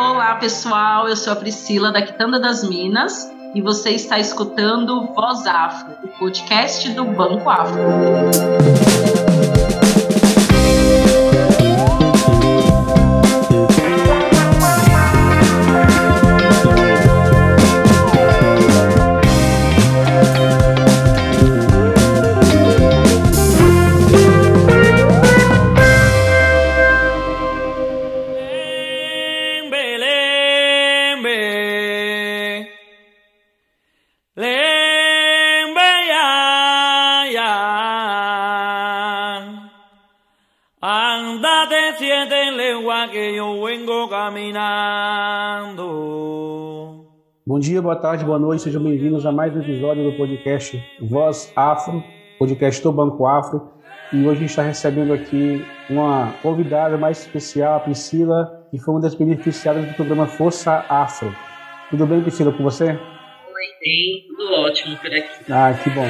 [0.00, 1.06] Olá, pessoal.
[1.10, 6.08] Eu sou a Priscila da Quitanda das Minas e você está escutando Voz Afro, o
[6.18, 7.82] podcast do Banco Afro.
[48.10, 52.02] Tarde, boa noite, sejam bem-vindos a mais um episódio do podcast Voz Afro,
[52.40, 53.70] podcast do Banco Afro.
[54.12, 58.94] E hoje a gente está recebendo aqui uma convidada mais especial, a Priscila, que foi
[58.94, 61.32] uma das beneficiadas do programa Força Afro.
[61.88, 62.86] Tudo bem, Priscila, com você?
[62.86, 65.52] Oi, bem, tudo ótimo por aqui.
[65.52, 66.08] Ah, que bom.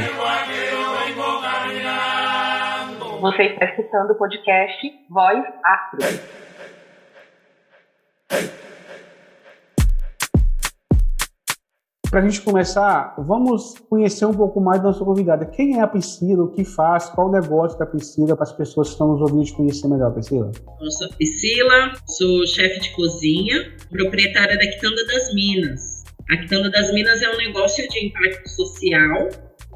[3.21, 6.41] Você está escutando o podcast Voz Afro.
[12.11, 15.47] Para a gente começar, vamos conhecer um pouco mais da nossa convidada.
[15.47, 18.89] Quem é a Priscila, o que faz, qual o negócio da Priscila, para as pessoas
[18.89, 20.51] que estão nos ouvindo te conhecer melhor, Priscila?
[20.81, 26.03] Eu sou a Priscila, sou chefe de cozinha, proprietária da Quitanda das Minas.
[26.29, 29.29] A Quitanda das Minas é um negócio de impacto social,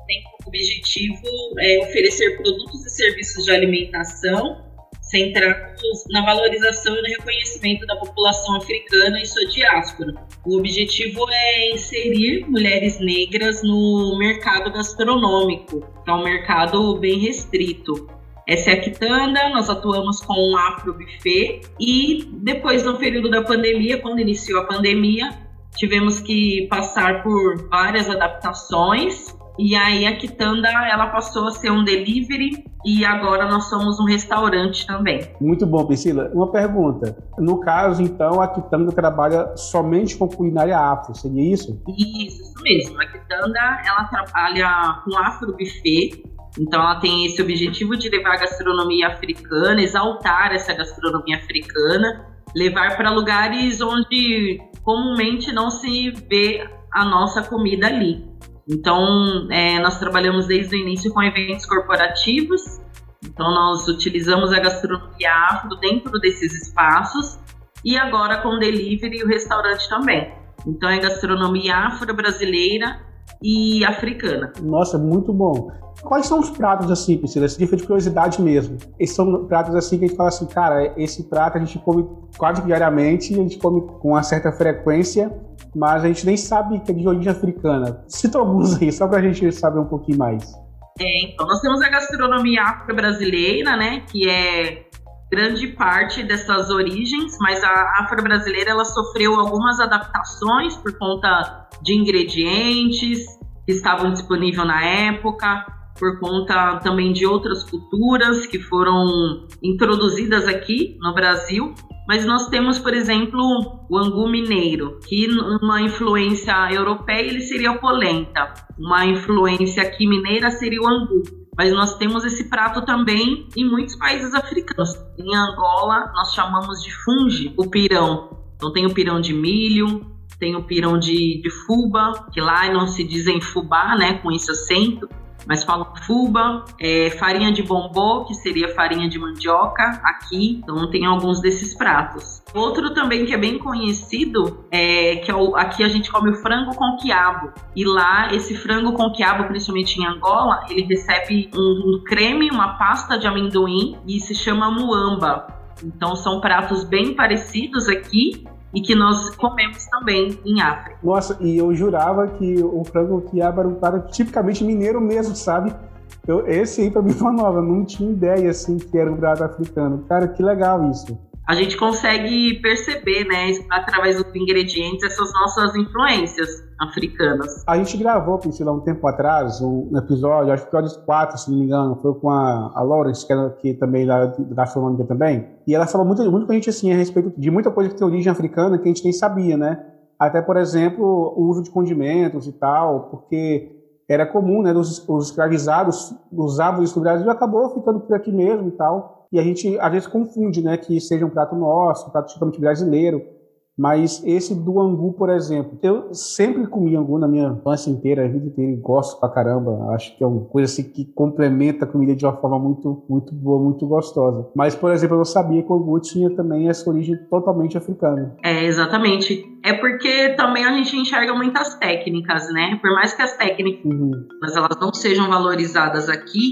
[0.08, 1.28] tem como objetivo
[1.60, 4.73] é, oferecer produtos e serviços de alimentação
[5.05, 10.14] centrados na valorização e no reconhecimento da população africana e sua diáspora.
[10.44, 18.08] O objetivo é inserir mulheres negras no mercado gastronômico, que é um mercado bem restrito.
[18.46, 23.42] Essa é a Quitanda, nós atuamos com um Afro Buffet e depois no período da
[23.42, 25.30] pandemia, quando iniciou a pandemia,
[25.77, 31.84] tivemos que passar por várias adaptações e aí a Quitanda ela passou a ser um
[31.84, 35.30] delivery e agora nós somos um restaurante também.
[35.40, 36.30] Muito bom, Priscila.
[36.34, 37.17] Uma pergunta.
[37.39, 41.80] No caso, então, a Quitanda trabalha somente com culinária afro, seria isso?
[41.89, 43.01] Isso, isso mesmo.
[43.01, 46.24] A Quitanda ela trabalha com afro buffet.
[46.58, 52.96] Então ela tem esse objetivo de levar a gastronomia africana, exaltar essa gastronomia africana, levar
[52.96, 58.24] para lugares onde comumente não se vê a nossa comida ali.
[58.69, 62.63] Então, é, nós trabalhamos desde o início com eventos corporativos.
[63.25, 67.39] Então, nós utilizamos a gastronomia afro dentro desses espaços
[67.85, 70.33] e agora com delivery e o restaurante também.
[70.67, 73.01] Então, é gastronomia afro-brasileira
[73.42, 74.52] e africana.
[74.62, 75.70] Nossa, muito bom.
[76.02, 77.46] Quais são os pratos assim, Priscila?
[77.46, 78.77] Esse tipo de curiosidade mesmo.
[78.98, 82.07] Esses são pratos assim que a gente fala assim, cara, esse prato a gente come
[82.36, 85.33] quase diariamente, a gente come com uma certa frequência
[85.74, 88.05] mas a gente nem sabe que é de origem africana.
[88.07, 90.55] Cita alguns aí, só para a gente saber um pouquinho mais.
[91.01, 94.83] É, então, nós temos a gastronomia afro-brasileira, né, que é
[95.34, 103.27] grande parte dessas origens, mas a afro-brasileira ela sofreu algumas adaptações por conta de ingredientes
[103.67, 105.67] que estavam disponíveis na época,
[105.98, 111.74] por conta também de outras culturas que foram introduzidas aqui no Brasil
[112.07, 113.41] mas nós temos, por exemplo,
[113.89, 115.27] o angu mineiro, que
[115.63, 121.23] uma influência europeia ele seria o polenta, uma influência aqui mineira seria o angu.
[121.57, 124.91] Mas nós temos esse prato também em muitos países africanos.
[125.17, 128.37] Em Angola, nós chamamos de funge, o pirão.
[128.56, 130.05] Então tem o pirão de milho,
[130.38, 134.50] tem o pirão de, de fuba, que lá não se dizem fubá, né, com esse
[134.50, 135.09] acento
[135.46, 141.06] mas falam fuba, é, farinha de bombô, que seria farinha de mandioca aqui, então tem
[141.06, 142.43] alguns desses pratos.
[142.55, 146.75] Outro também que é bem conhecido é que é aqui a gente come o frango
[146.75, 147.52] com quiabo.
[147.75, 152.78] E lá, esse frango com quiabo, principalmente em Angola, ele recebe um, um creme, uma
[152.78, 155.46] pasta de amendoim e se chama muamba.
[155.82, 158.44] Então são pratos bem parecidos aqui,
[158.75, 160.99] e que nós comemos também em África.
[161.03, 165.73] Nossa, e eu jurava que o frango quiabo era um prato tipicamente mineiro mesmo, sabe?
[166.26, 169.44] Eu, esse aí pra mim foi nova, não tinha ideia assim que era um prato
[169.44, 170.05] africano.
[170.09, 176.49] Cara, que legal isso a gente consegue perceber, né, através dos ingredientes, essas nossas influências
[176.81, 177.62] africanas.
[177.67, 181.58] A gente gravou, Priscila, um tempo atrás, um episódio, acho que episódio 4, se não
[181.58, 185.75] me engano, foi com a, a Lawrence, que, era, que também da gastronomia também, e
[185.75, 188.06] ela falou muito, muito com a gente, assim, a respeito de muita coisa que tem
[188.06, 189.85] origem africana que a gente nem sabia, né?
[190.19, 191.05] Até, por exemplo,
[191.37, 193.70] o uso de condimentos e tal, porque
[194.08, 198.31] era comum, né, os, os escravizados usavam isso no Brasil e acabou ficando por aqui
[198.31, 199.24] mesmo e tal.
[199.35, 202.61] E a gente às vezes confunde, né, que seja um prato nosso, um prato tipicamente
[202.61, 203.21] brasileiro.
[203.77, 208.29] Mas esse do angu, por exemplo, eu sempre comi angu na minha infância inteira, a
[208.29, 209.93] vida inteira, e gosto pra caramba.
[209.93, 213.35] Acho que é uma coisa assim que complementa a comida de uma forma muito, muito
[213.35, 214.49] boa, muito gostosa.
[214.55, 218.37] Mas, por exemplo, eu não sabia que o angu tinha também essa origem totalmente africana.
[218.45, 219.45] É, exatamente.
[219.65, 222.79] É porque também a gente enxerga muitas técnicas, né?
[222.81, 224.13] Por mais que as técnicas uhum.
[224.55, 226.51] elas não sejam valorizadas aqui,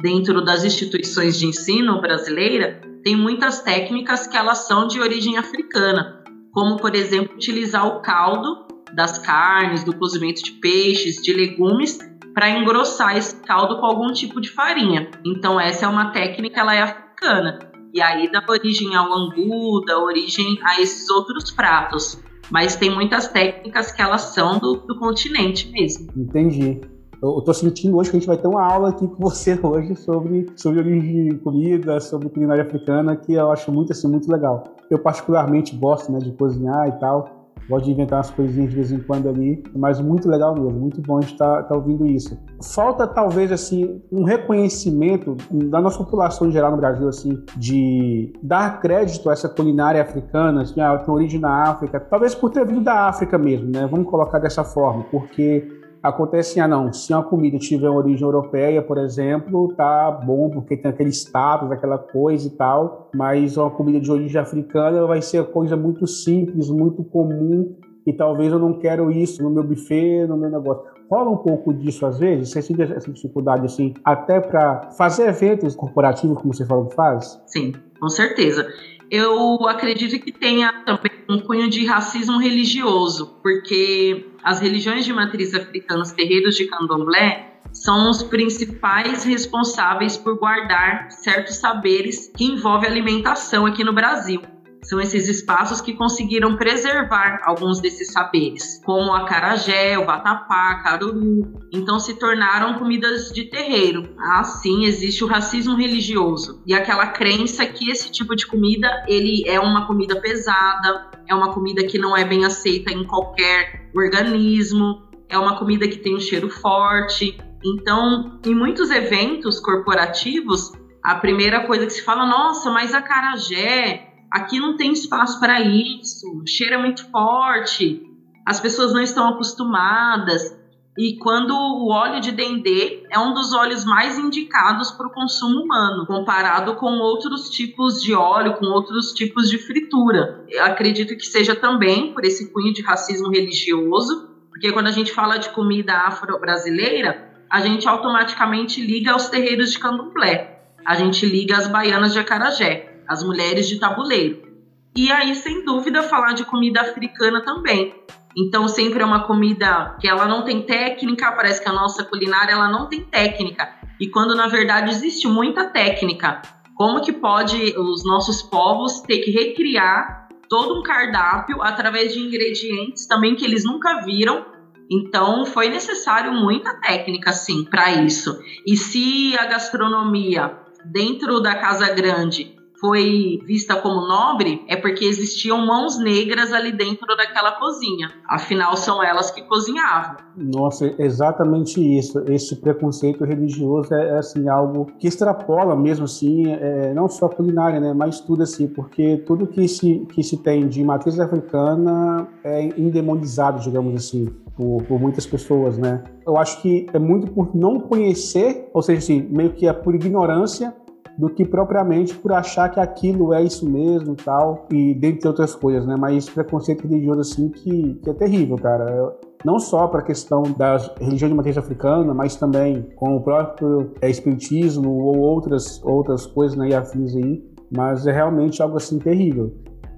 [0.00, 6.20] dentro das instituições de ensino brasileira, tem muitas técnicas que elas são de origem africana
[6.52, 11.98] como por exemplo utilizar o caldo das carnes, do cozimento de peixes, de legumes,
[12.34, 15.10] para engrossar esse caldo com algum tipo de farinha.
[15.24, 17.58] Então essa é uma técnica, ela é africana.
[17.92, 22.20] E aí dá origem ao angu, dá origem a esses outros pratos.
[22.50, 26.08] Mas tem muitas técnicas que elas são do, do continente mesmo.
[26.16, 26.80] Entendi.
[27.22, 29.94] Eu, estou sentindo hoje que a gente vai ter uma aula aqui com você hoje
[29.94, 34.64] sobre, sobre origem de comida, sobre culinária africana, que eu acho muito, assim, muito legal.
[34.90, 38.90] Eu particularmente gosto né, de cozinhar e tal, gosto de inventar umas coisinhas de vez
[38.90, 42.38] em quando ali, mas muito legal mesmo, muito bom estar tá ouvindo isso.
[42.62, 48.80] Falta talvez assim um reconhecimento da nossa população em geral no Brasil assim de dar
[48.80, 52.80] crédito a essa culinária africana, assim, a, tem origem na África, talvez por ter vindo
[52.80, 53.86] da África mesmo, né?
[53.86, 58.98] Vamos colocar dessa forma, porque acontece ah não, se uma comida tiver origem europeia, por
[58.98, 64.10] exemplo, tá bom porque tem aquele status, aquela coisa e tal, mas uma comida de
[64.10, 67.76] origem africana vai ser coisa muito simples, muito comum
[68.06, 70.82] e talvez eu não quero isso no meu buffet, no meu negócio.
[71.10, 72.50] Rola um pouco disso às vezes?
[72.50, 77.40] Você sente essa dificuldade assim, até para fazer eventos corporativos, como você falou que faz?
[77.46, 78.66] Sim, com certeza
[79.10, 85.54] eu acredito que tenha também um cunho de racismo religioso, porque as religiões de matriz
[85.54, 92.90] africana, os terreiros de candomblé, são os principais responsáveis por guardar certos saberes que envolvem
[92.90, 94.42] alimentação aqui no Brasil.
[94.82, 101.60] São esses espaços que conseguiram preservar alguns desses saberes, como a carajé, o vatapá, caruru.
[101.72, 104.14] Então se tornaram comidas de terreiro.
[104.18, 109.60] Assim existe o racismo religioso e aquela crença que esse tipo de comida ele é
[109.60, 115.38] uma comida pesada, é uma comida que não é bem aceita em qualquer organismo, é
[115.38, 117.38] uma comida que tem um cheiro forte.
[117.64, 120.72] Então, em muitos eventos corporativos,
[121.02, 125.60] a primeira coisa que se fala, nossa, mas a carajé aqui não tem espaço para
[125.60, 128.02] isso, é muito forte,
[128.46, 130.58] as pessoas não estão acostumadas.
[130.98, 135.62] E quando o óleo de dendê é um dos óleos mais indicados para o consumo
[135.62, 140.44] humano, comparado com outros tipos de óleo, com outros tipos de fritura.
[140.48, 145.12] Eu acredito que seja também por esse cunho de racismo religioso, porque quando a gente
[145.12, 151.56] fala de comida afro-brasileira, a gente automaticamente liga aos terreiros de candomblé, a gente liga
[151.56, 154.48] às baianas de acarajé as mulheres de tabuleiro.
[154.96, 157.92] E aí, sem dúvida, falar de comida africana também.
[158.38, 162.52] Então, sempre é uma comida que ela não tem técnica, parece que a nossa culinária
[162.52, 163.68] ela não tem técnica.
[163.98, 166.40] E quando na verdade existe muita técnica,
[166.76, 173.06] como que pode os nossos povos ter que recriar todo um cardápio através de ingredientes
[173.06, 174.46] também que eles nunca viram?
[174.88, 178.40] Então, foi necessário muita técnica, sim, para isso.
[178.64, 185.64] E se a gastronomia dentro da Casa Grande foi vista como nobre é porque existiam
[185.66, 188.10] mãos negras ali dentro daquela cozinha.
[188.28, 190.16] Afinal, são elas que cozinhavam.
[190.36, 192.18] Nossa, exatamente isso.
[192.28, 197.28] Esse preconceito religioso é, é assim algo que extrapola mesmo assim, é, não só a
[197.28, 202.26] culinária, né, mas tudo assim, porque tudo que se que se tem de matriz africana
[202.42, 204.28] é endemonizado, digamos assim.
[204.56, 206.02] Por, por, muitas pessoas, né?
[206.26, 209.94] Eu acho que é muito por não conhecer, ou seja, assim, meio que é por
[209.94, 210.74] ignorância
[211.20, 215.54] do que propriamente por achar que aquilo é isso mesmo e tal, e dentre outras
[215.54, 215.94] coisas, né?
[215.98, 219.14] Mas preconceito religioso, assim, que, que é terrível, cara.
[219.44, 223.92] Não só para a questão das religiões de matriz africana, mas também com o próprio
[224.00, 228.98] é, espiritismo ou outras, outras coisas né, e afins aí, mas é realmente algo assim
[228.98, 229.52] terrível.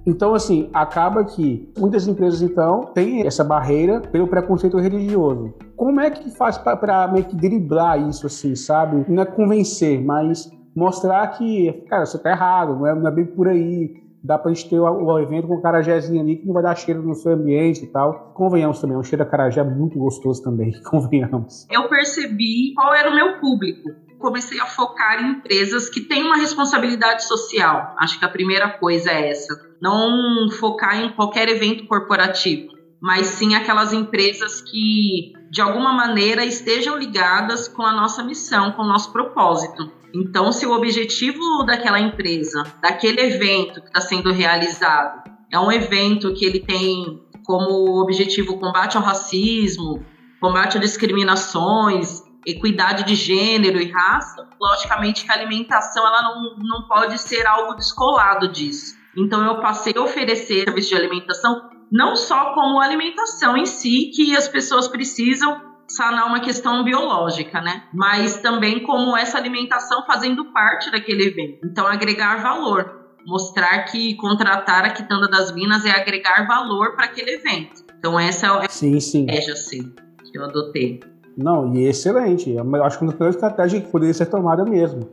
[0.05, 5.53] Então, assim, acaba que muitas empresas, então, têm essa barreira pelo preconceito religioso.
[5.77, 9.05] Como é que faz para meio que driblar isso, assim, sabe?
[9.09, 13.25] Não é convencer, mas mostrar que, cara, você tá errado, não é, não é bem
[13.25, 14.01] por aí.
[14.23, 16.75] Dá pra gente ter o, o evento com o carajézinho ali que não vai dar
[16.75, 18.31] cheiro no seu ambiente e tal.
[18.33, 21.67] Convenhamos também, o cheiro da carajé é muito gostoso também, convenhamos.
[21.69, 23.89] Eu percebi qual era o meu público.
[24.19, 27.93] Comecei a focar em empresas que têm uma responsabilidade social.
[27.99, 29.53] Acho que a primeira coisa é essa.
[29.81, 36.97] Não focar em qualquer evento corporativo, mas sim aquelas empresas que, de alguma maneira, estejam
[36.97, 39.91] ligadas com a nossa missão, com o nosso propósito.
[40.13, 46.33] Então, se o objetivo daquela empresa, daquele evento que está sendo realizado, É um evento
[46.33, 50.03] que ele tem como objetivo combate ao racismo,
[50.41, 54.47] combate a discriminações, equidade de gênero e raça.
[54.59, 58.95] Logicamente que a alimentação ela não, não pode ser algo descolado disso.
[59.15, 64.35] Então eu passei a oferecer serviço de alimentação não só como alimentação em si, que
[64.35, 67.83] as pessoas precisam sanar uma questão biológica, né?
[67.93, 71.65] Mas também como essa alimentação fazendo parte daquele evento.
[71.65, 77.35] Então agregar valor mostrar que contratar a Quitanda das Minas é agregar valor para aquele
[77.35, 77.83] evento.
[77.97, 79.21] Então essa é a sim, sim.
[79.21, 79.93] estratégia assim,
[80.29, 80.99] que eu adotei.
[81.37, 82.51] Não, e excelente.
[82.51, 85.09] Eu acho que uma estratégia que poderia ser tomada mesmo.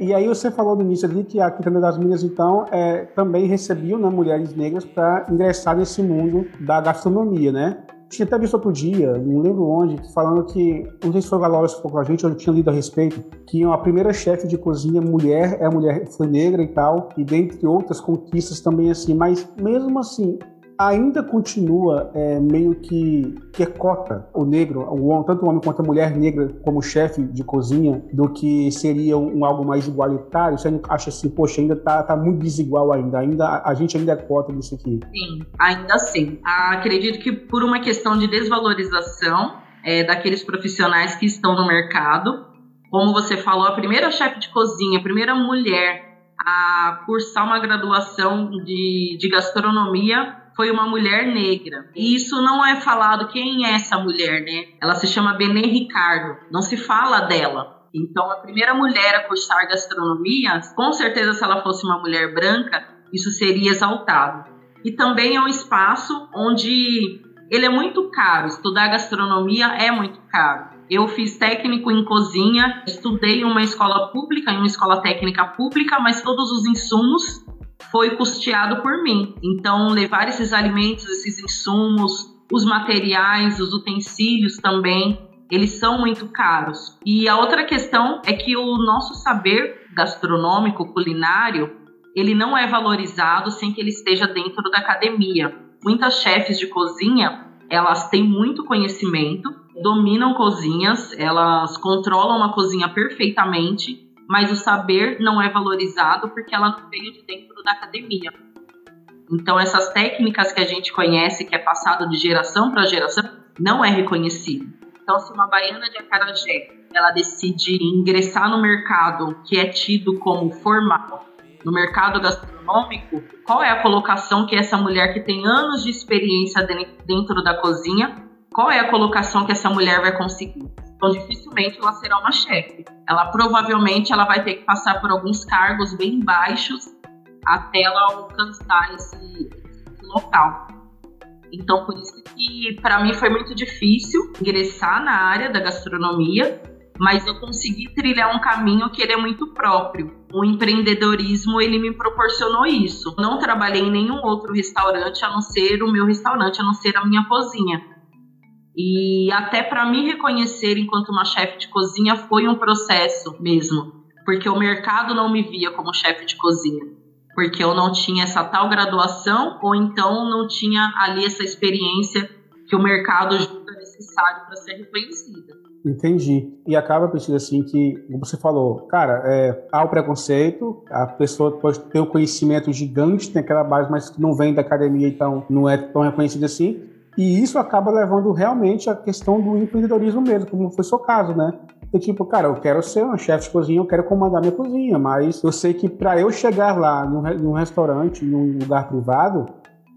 [0.00, 3.46] E aí você falou no início ali que a Quitanda das Minas, então, é, também
[3.46, 7.78] recebia né, mulheres negras para ingressar nesse mundo da gastronomia, né?
[8.08, 11.46] Tinha até visto outro dia, não lembro onde, falando que, não sei se foi a
[11.46, 14.56] Laura que com a gente, eu tinha lido a respeito, que a primeira chefe de
[14.56, 19.46] cozinha mulher, é mulher foi negra e tal, e dentre outras conquistas também assim, mas
[19.60, 20.38] mesmo assim,
[20.78, 25.82] ainda continua é, meio que, que é cota o negro, o tanto o homem quanto
[25.82, 30.56] a mulher negra como chefe de cozinha, do que seria um, um, algo mais igualitário?
[30.56, 34.16] Você acha assim, poxa, ainda tá, tá muito desigual ainda, ainda a gente ainda é
[34.16, 35.00] cota disso aqui?
[35.12, 36.38] Sim, ainda sim.
[36.44, 42.46] Acredito que por uma questão de desvalorização é, daqueles profissionais que estão no mercado,
[42.88, 46.06] como você falou, a primeira chefe de cozinha, a primeira mulher
[46.40, 51.88] a cursar uma graduação de, de gastronomia foi uma mulher negra.
[51.94, 54.64] E isso não é falado quem é essa mulher, né?
[54.82, 56.36] Ela se chama Benê Ricardo.
[56.50, 57.86] Não se fala dela.
[57.94, 62.84] Então, a primeira mulher a cursar gastronomia, com certeza, se ela fosse uma mulher branca,
[63.12, 64.50] isso seria exaltado.
[64.84, 68.48] E também é um espaço onde ele é muito caro.
[68.48, 70.70] Estudar gastronomia é muito caro.
[70.90, 76.00] Eu fiz técnico em cozinha, estudei em uma escola pública, em uma escola técnica pública,
[76.00, 77.46] mas todos os insumos
[77.90, 79.34] foi custeado por mim.
[79.42, 85.18] Então, levar esses alimentos, esses insumos, os materiais, os utensílios também,
[85.50, 86.98] eles são muito caros.
[87.04, 91.76] E a outra questão é que o nosso saber gastronômico, culinário,
[92.14, 95.54] ele não é valorizado sem que ele esteja dentro da academia.
[95.82, 104.07] Muitas chefes de cozinha, elas têm muito conhecimento, dominam cozinhas, elas controlam uma cozinha perfeitamente,
[104.28, 108.30] mas o saber não é valorizado porque ela não veio de dentro da academia.
[109.32, 113.24] Então, essas técnicas que a gente conhece, que é passado de geração para geração,
[113.58, 114.66] não é reconhecido.
[115.02, 120.50] Então, se uma baiana de acarajé ela decide ingressar no mercado que é tido como
[120.50, 121.26] formal,
[121.64, 126.66] no mercado gastronômico, qual é a colocação que essa mulher que tem anos de experiência
[127.06, 130.68] dentro da cozinha, qual é a colocação que essa mulher vai conseguir?
[130.98, 132.84] Então, dificilmente ela será uma chefe.
[133.08, 136.92] Ela provavelmente ela vai ter que passar por alguns cargos bem baixos
[137.46, 140.66] até ela alcançar esse, esse local.
[141.52, 146.60] Então, por isso que para mim foi muito difícil ingressar na área da gastronomia,
[146.98, 150.12] mas eu consegui trilhar um caminho que ele é muito próprio.
[150.34, 153.14] O empreendedorismo ele me proporcionou isso.
[153.16, 156.96] Não trabalhei em nenhum outro restaurante a não ser o meu restaurante, a não ser
[156.96, 157.97] a minha cozinha.
[158.80, 163.92] E até para me reconhecer enquanto uma chefe de cozinha foi um processo mesmo,
[164.24, 166.84] porque o mercado não me via como chefe de cozinha,
[167.34, 172.30] porque eu não tinha essa tal graduação ou então não tinha ali essa experiência
[172.68, 175.54] que o mercado julga necessário para ser reconhecida.
[175.84, 176.52] Entendi.
[176.64, 181.58] E acaba, Priscila, assim, que, como você falou, cara, é, há o preconceito, a pessoa
[181.58, 185.68] pode ter um conhecimento gigante, tem aquela base, mas não vem da academia, então não
[185.68, 186.96] é tão reconhecida assim.
[187.16, 191.34] E isso acaba levando realmente à questão do empreendedorismo mesmo, como foi o seu caso,
[191.34, 191.52] né?
[191.92, 194.98] É tipo, cara, eu quero ser um chefe de cozinha, eu quero comandar minha cozinha,
[194.98, 199.46] mas eu sei que para eu chegar lá num, num restaurante, num lugar privado,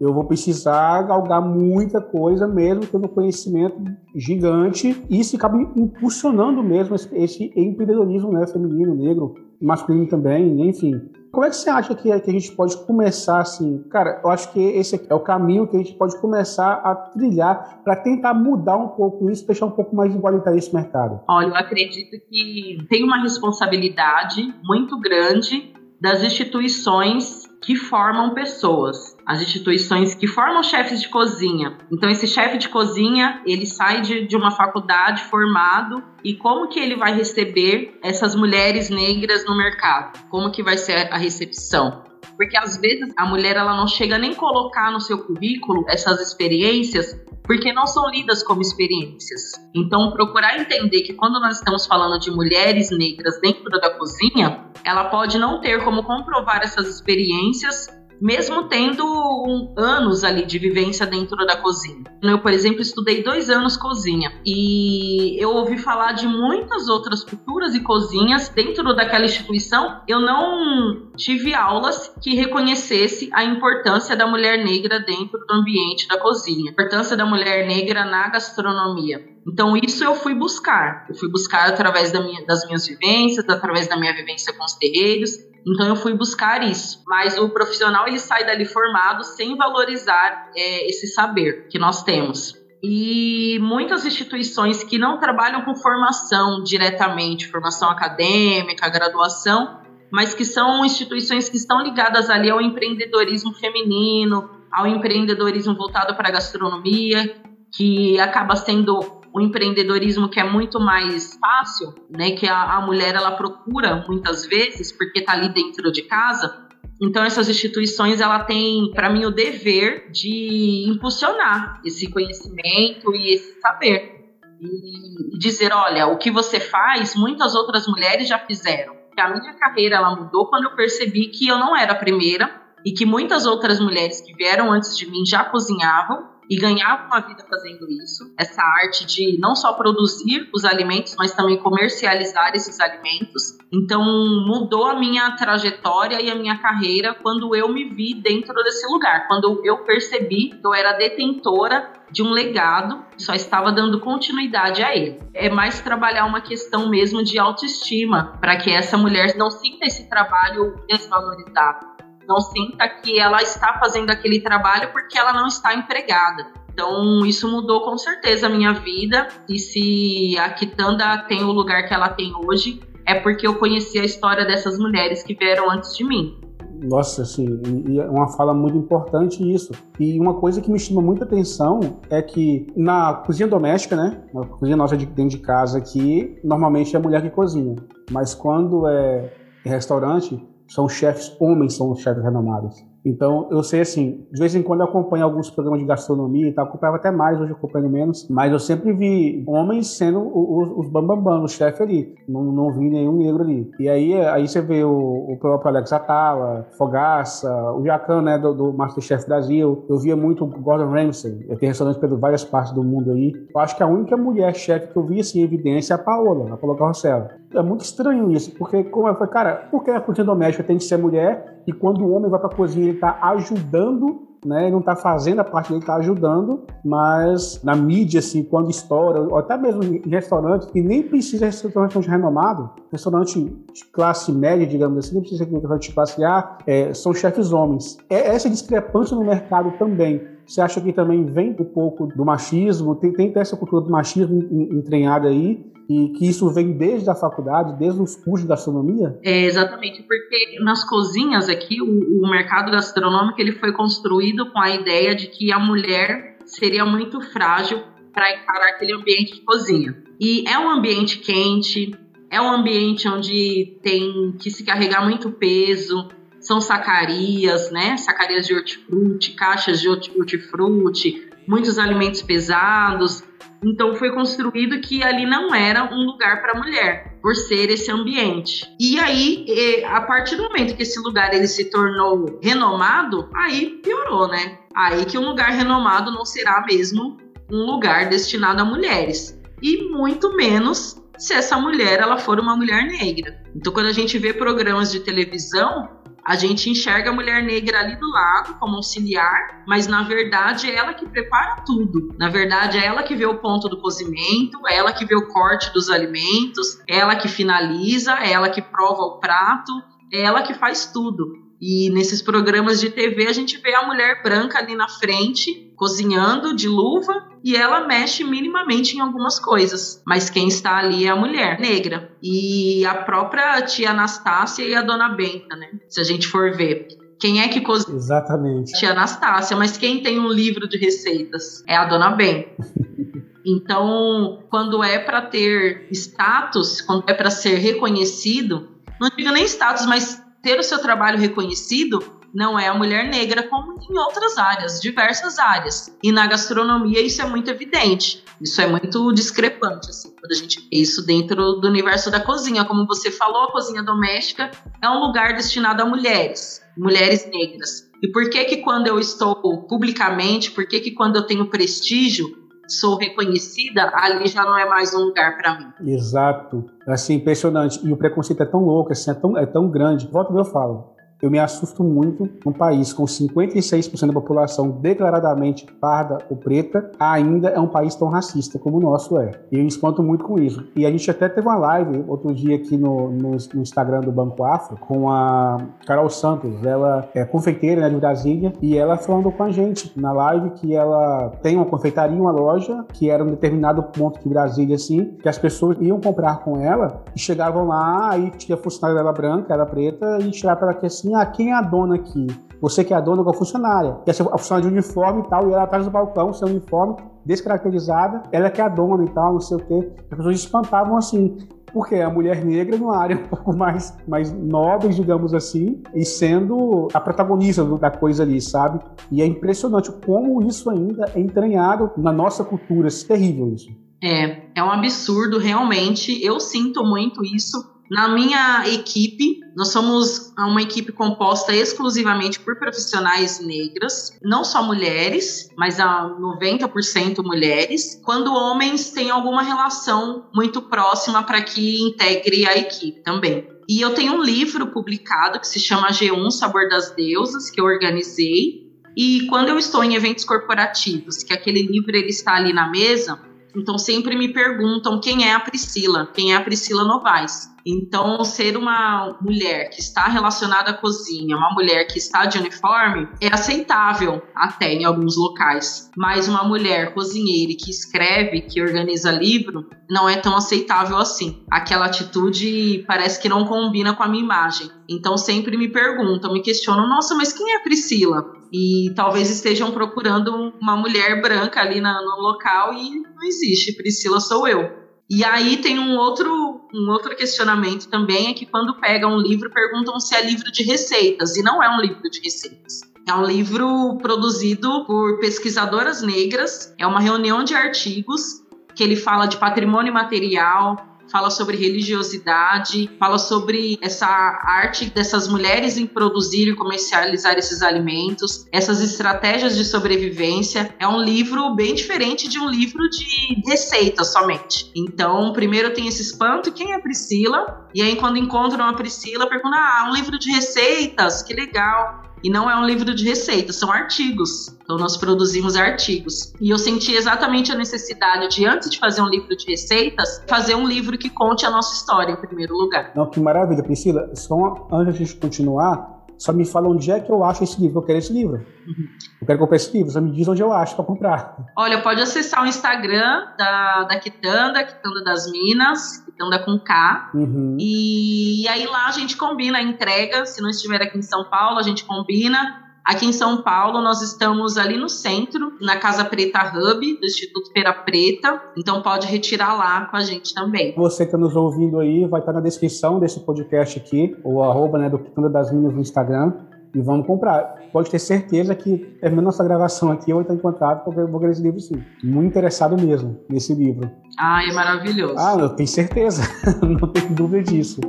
[0.00, 3.76] eu vou precisar galgar muita coisa, mesmo tendo conhecimento
[4.16, 11.00] gigante, e isso acaba impulsionando mesmo esse empreendedorismo né, feminino, negro, masculino também, enfim.
[11.32, 13.82] Como é que você acha que, que a gente pode começar assim?
[13.90, 17.80] Cara, eu acho que esse é o caminho que a gente pode começar a trilhar
[17.82, 21.20] para tentar mudar um pouco isso, deixar um pouco mais igualitário esse mercado.
[21.26, 29.40] Olha, eu acredito que tem uma responsabilidade muito grande das instituições que formam pessoas, as
[29.40, 31.78] instituições que formam chefes de cozinha.
[31.90, 36.80] Então esse chefe de cozinha, ele sai de, de uma faculdade formado e como que
[36.80, 40.18] ele vai receber essas mulheres negras no mercado?
[40.28, 42.04] Como que vai ser a recepção?
[42.36, 47.16] Porque às vezes a mulher ela não chega nem colocar no seu currículo essas experiências
[47.44, 49.52] porque não são lidas como experiências.
[49.74, 55.04] Então, procurar entender que quando nós estamos falando de mulheres negras dentro da cozinha, ela
[55.04, 57.88] pode não ter como comprovar essas experiências
[58.22, 62.04] mesmo tendo um, anos ali de vivência dentro da cozinha.
[62.22, 67.74] Eu, por exemplo, estudei dois anos cozinha e eu ouvi falar de muitas outras culturas
[67.74, 70.02] e cozinhas dentro daquela instituição.
[70.06, 76.16] Eu não tive aulas que reconhecesse a importância da mulher negra dentro do ambiente da
[76.18, 79.32] cozinha, a importância da mulher negra na gastronomia.
[79.44, 81.06] Então, isso eu fui buscar.
[81.08, 84.74] Eu fui buscar através da minha, das minhas vivências, através da minha vivência com os
[84.74, 85.32] terreiros.
[85.66, 87.02] Então, eu fui buscar isso.
[87.06, 92.54] Mas o profissional, ele sai dali formado sem valorizar é, esse saber que nós temos.
[92.82, 100.84] E muitas instituições que não trabalham com formação diretamente, formação acadêmica, graduação, mas que são
[100.84, 107.36] instituições que estão ligadas ali ao empreendedorismo feminino, ao empreendedorismo voltado para a gastronomia,
[107.72, 113.14] que acaba sendo o empreendedorismo que é muito mais fácil, né, que a, a mulher
[113.14, 116.68] ela procura muitas vezes porque está ali dentro de casa.
[117.00, 123.60] Então essas instituições ela tem para mim o dever de impulsionar esse conhecimento e esse
[123.60, 124.22] saber
[124.60, 128.94] e dizer, olha, o que você faz, muitas outras mulheres já fizeram.
[129.18, 132.92] A minha carreira ela mudou quando eu percebi que eu não era a primeira e
[132.92, 137.42] que muitas outras mulheres que vieram antes de mim já cozinhavam e ganhava uma vida
[137.48, 138.30] fazendo isso.
[138.38, 143.56] Essa arte de não só produzir os alimentos, mas também comercializar esses alimentos.
[143.72, 144.04] Então
[144.46, 149.26] mudou a minha trajetória e a minha carreira quando eu me vi dentro desse lugar,
[149.28, 154.94] quando eu percebi que eu era detentora de um legado, só estava dando continuidade a
[154.94, 155.18] ele.
[155.32, 160.06] É mais trabalhar uma questão mesmo de autoestima, para que essa mulher não sinta esse
[160.10, 161.91] trabalho desvalorizado
[162.32, 166.46] não sinta que ela está fazendo aquele trabalho porque ela não está empregada.
[166.72, 169.28] Então, isso mudou com certeza a minha vida.
[169.48, 173.98] E se a Kitanda tem o lugar que ela tem hoje, é porque eu conheci
[173.98, 176.40] a história dessas mulheres que vieram antes de mim.
[176.82, 179.72] Nossa, assim, e é uma fala muito importante isso.
[180.00, 181.78] E uma coisa que me chama muita atenção
[182.10, 186.96] é que na cozinha doméstica, né, na cozinha nossa de dentro de casa aqui, normalmente
[186.96, 187.76] é a mulher que cozinha.
[188.10, 189.32] Mas quando é
[189.64, 192.82] restaurante, são chefes homens, são chefes renomados.
[193.04, 196.52] Então, eu sei assim, de vez em quando eu acompanho alguns programas de gastronomia e
[196.52, 200.88] tal, acompanhava até mais, hoje eu acompanho menos, mas eu sempre vi homens sendo os,
[200.88, 203.70] bambambam, o chefe ali, não, não vi nenhum negro ali.
[203.80, 208.54] E aí, aí você vê o, o próprio Alex Atala, Fogaça, o Jacan, né, do,
[208.54, 212.84] do Masterchef Brasil, eu via muito o Gordon Ramsay, tem restaurantes pelo várias partes do
[212.84, 213.32] mundo aí.
[213.52, 215.98] Eu acho que a única mulher chefe que eu vi assim, em evidência é a
[215.98, 217.28] Paola, a Paola Carrossel.
[217.54, 220.78] É muito estranho isso, porque como eu falei, cara, por que a cozinha doméstica tem
[220.78, 224.64] que ser mulher e quando o homem vai para a cozinha ele está ajudando né?
[224.64, 229.20] Ele não está fazendo a parte dele, está ajudando, mas na mídia, assim, quando estoura,
[229.20, 234.66] ou até mesmo em restaurante, e nem precisa de restaurante renomado, restaurante de classe média,
[234.66, 237.98] digamos assim, nem precisa de restaurante de classe A, é, são chefes homens.
[238.10, 240.20] É essa discrepância no mercado também.
[240.46, 244.48] Você acha que também vem um pouco do machismo, tem, tem essa cultura do machismo
[244.72, 249.18] entranhada aí, e que isso vem desde a faculdade, desde os cursos de gastronomia?
[249.22, 254.70] É, exatamente, porque nas cozinhas aqui, o, o mercado gastronômico ele foi construído com a
[254.70, 259.96] ideia de que a mulher seria muito frágil para encarar aquele ambiente de cozinha.
[260.20, 261.92] E é um ambiente quente,
[262.30, 266.08] é um ambiente onde tem que se carregar muito peso,
[266.42, 267.96] são sacarias, né?
[267.96, 273.22] Sacarias de hortifruti, caixas de hortifruti, muitos alimentos pesados.
[273.64, 278.66] Então foi construído que ali não era um lugar para mulher, por ser esse ambiente.
[278.78, 284.26] E aí, a partir do momento que esse lugar ele se tornou renomado, aí piorou,
[284.26, 284.58] né?
[284.74, 287.16] Aí que um lugar renomado não será mesmo
[287.48, 289.38] um lugar destinado a mulheres.
[289.62, 293.40] E muito menos se essa mulher ela for uma mulher negra.
[293.54, 295.88] Então quando a gente vê programas de televisão,
[296.24, 300.76] a gente enxerga a mulher negra ali do lado como auxiliar, mas na verdade é
[300.76, 302.14] ela que prepara tudo.
[302.18, 305.28] Na verdade é ela que vê o ponto do cozimento, é ela que vê o
[305.28, 309.72] corte dos alimentos, é ela que finaliza, é ela que prova o prato,
[310.12, 311.51] é ela que faz tudo.
[311.64, 316.56] E nesses programas de TV a gente vê a mulher branca ali na frente, cozinhando
[316.56, 320.02] de luva, e ela mexe minimamente em algumas coisas.
[320.04, 322.10] Mas quem está ali é a mulher negra.
[322.20, 325.68] E a própria tia Anastácia e a dona Benta, né?
[325.88, 326.88] Se a gente for ver.
[327.20, 327.96] Quem é que cozinha?
[327.96, 328.72] Exatamente.
[328.72, 331.62] Tia Anastácia, mas quem tem um livro de receitas?
[331.68, 332.50] É a dona Benta.
[333.44, 338.68] Então, quando é para ter status, quando é para ser reconhecido,
[339.00, 343.42] não digo nem status, mas ter o seu trabalho reconhecido, não é a mulher negra
[343.42, 345.94] como em outras áreas, diversas áreas.
[346.02, 348.24] E na gastronomia isso é muito evidente.
[348.40, 352.64] Isso é muito discrepante, assim, quando a gente vê isso dentro do universo da cozinha.
[352.64, 354.50] Como você falou, a cozinha doméstica
[354.82, 357.88] é um lugar destinado a mulheres, mulheres negras.
[358.02, 359.36] E por que que quando eu estou
[359.68, 362.41] publicamente, por que que quando eu tenho prestígio,
[362.78, 365.92] sou reconhecida, ali já não é mais um lugar para mim.
[365.92, 366.64] Exato.
[366.86, 367.80] Assim, impressionante.
[367.86, 370.06] E o preconceito é tão louco, assim, é tão, é tão grande.
[370.06, 376.18] Volta eu falo eu me assusto muito um país com 56% da população declaradamente parda
[376.28, 379.30] ou preta ainda é um país tão racista como o nosso é.
[379.52, 380.66] E eu me espanto muito com isso.
[380.74, 384.10] E a gente até teve uma live outro dia aqui no, no, no Instagram do
[384.10, 386.64] Banco Afro com a Carol Santos.
[386.64, 390.74] Ela é confeiteira né, de Brasília e ela falando com a gente na live que
[390.74, 395.28] ela tem uma confeitaria, uma loja que era um determinado ponto de Brasília assim, que
[395.28, 399.64] as pessoas iam comprar com ela e chegavam lá e tinha funcionária dela branca, era
[399.64, 402.26] preta e para ela que assim, ah, quem é a dona aqui?
[402.60, 403.96] Você que é a dona ou a funcionária.
[404.04, 406.96] Que é a funcionária de uniforme e tal, e ela atrás do balcão, seu uniforme,
[407.24, 409.90] descaracterizada, ela que é a dona e tal, não sei o quê.
[410.10, 411.36] As pessoas espantavam assim.
[411.72, 416.88] Porque a mulher negra numa área um pouco mais, mais nobre, digamos assim, e sendo
[416.92, 418.78] a protagonista da coisa ali, sabe?
[419.10, 422.88] E é impressionante como isso ainda é entranhado na nossa cultura.
[422.88, 423.70] É terrível isso.
[424.02, 426.24] É, é um absurdo, realmente.
[426.24, 433.38] Eu sinto muito isso na minha equipe, nós somos uma equipe composta exclusivamente por profissionais
[433.38, 441.22] negras, não só mulheres, mas a 90% mulheres, quando homens têm alguma relação muito próxima
[441.22, 443.46] para que integre a equipe também.
[443.68, 447.66] E eu tenho um livro publicado que se chama G1 Sabor das Deusas, que eu
[447.66, 448.72] organizei.
[448.96, 453.20] E quando eu estou em eventos corporativos, que aquele livro ele está ali na mesa,
[453.56, 457.52] então sempre me perguntam quem é a Priscila, quem é a Priscila Novaes.
[457.64, 463.08] Então, ser uma mulher que está relacionada à cozinha, uma mulher que está de uniforme,
[463.20, 465.88] é aceitável até em alguns locais.
[465.96, 471.44] Mas uma mulher cozinheira que escreve, que organiza livro, não é tão aceitável assim.
[471.50, 474.68] Aquela atitude parece que não combina com a minha imagem.
[474.88, 478.41] Então, sempre me perguntam, me questionam: nossa, mas quem é Priscila?
[478.52, 483.72] E talvez estejam procurando uma mulher branca ali no local e não existe.
[483.74, 484.82] Priscila sou eu.
[485.08, 489.50] E aí tem um outro, um outro questionamento também, é que quando pegam um livro,
[489.50, 492.80] perguntam se é livro de receitas, e não é um livro de receitas.
[493.06, 498.42] É um livro produzido por pesquisadoras negras, é uma reunião de artigos
[498.74, 505.76] que ele fala de patrimônio material, fala sobre religiosidade, fala sobre essa arte dessas mulheres
[505.76, 510.74] em produzir e comercializar esses alimentos, essas estratégias de sobrevivência.
[510.78, 514.70] É um livro bem diferente de um livro de receitas somente.
[514.74, 517.68] Então, primeiro tem esse espanto, quem é a Priscila?
[517.74, 522.11] E aí, quando encontram a Priscila, perguntam: ah, um livro de receitas, que legal.
[522.22, 524.56] E não é um livro de receitas, são artigos.
[524.62, 526.32] Então nós produzimos artigos.
[526.40, 530.54] E eu senti exatamente a necessidade de, antes de fazer um livro de receitas, fazer
[530.54, 532.92] um livro que conte a nossa história em primeiro lugar.
[532.94, 534.10] Não, que maravilha, Priscila.
[534.14, 537.60] Só antes de a gente continuar, só me fala onde é que eu acho esse
[537.60, 537.80] livro.
[537.80, 538.36] Eu quero esse livro.
[538.36, 538.88] Uhum.
[539.20, 539.90] Eu quero comprar esse livro.
[539.90, 541.36] Só me diz onde eu acho para comprar.
[541.56, 547.10] Olha, pode acessar o Instagram da, da Quitanda, Quitanda das Minas, Quitanda com K.
[547.14, 547.56] Uhum.
[547.58, 550.24] E, e aí lá a gente combina a entrega.
[550.24, 552.60] Se não estiver aqui em São Paulo, a gente combina.
[552.84, 557.52] Aqui em São Paulo, nós estamos ali no centro, na Casa Preta Hub, do Instituto
[557.52, 558.42] Feira Preta.
[558.58, 560.74] Então, pode retirar lá com a gente também.
[560.74, 564.78] Você que está nos ouvindo aí, vai estar na descrição desse podcast aqui, o arroba
[564.78, 566.32] né, do Quitanda das Minas no Instagram.
[566.74, 567.60] E vamos comprar.
[567.72, 571.08] Pode ter certeza que, terminando nossa gravação aqui, eu vou estar em contato porque eu
[571.08, 571.82] vou querer esse livro sim.
[572.02, 573.90] Muito interessado mesmo nesse livro.
[574.18, 575.16] Ah, é maravilhoso.
[575.18, 576.22] Ah, eu tenho certeza.
[576.62, 577.80] Não tenho dúvida disso.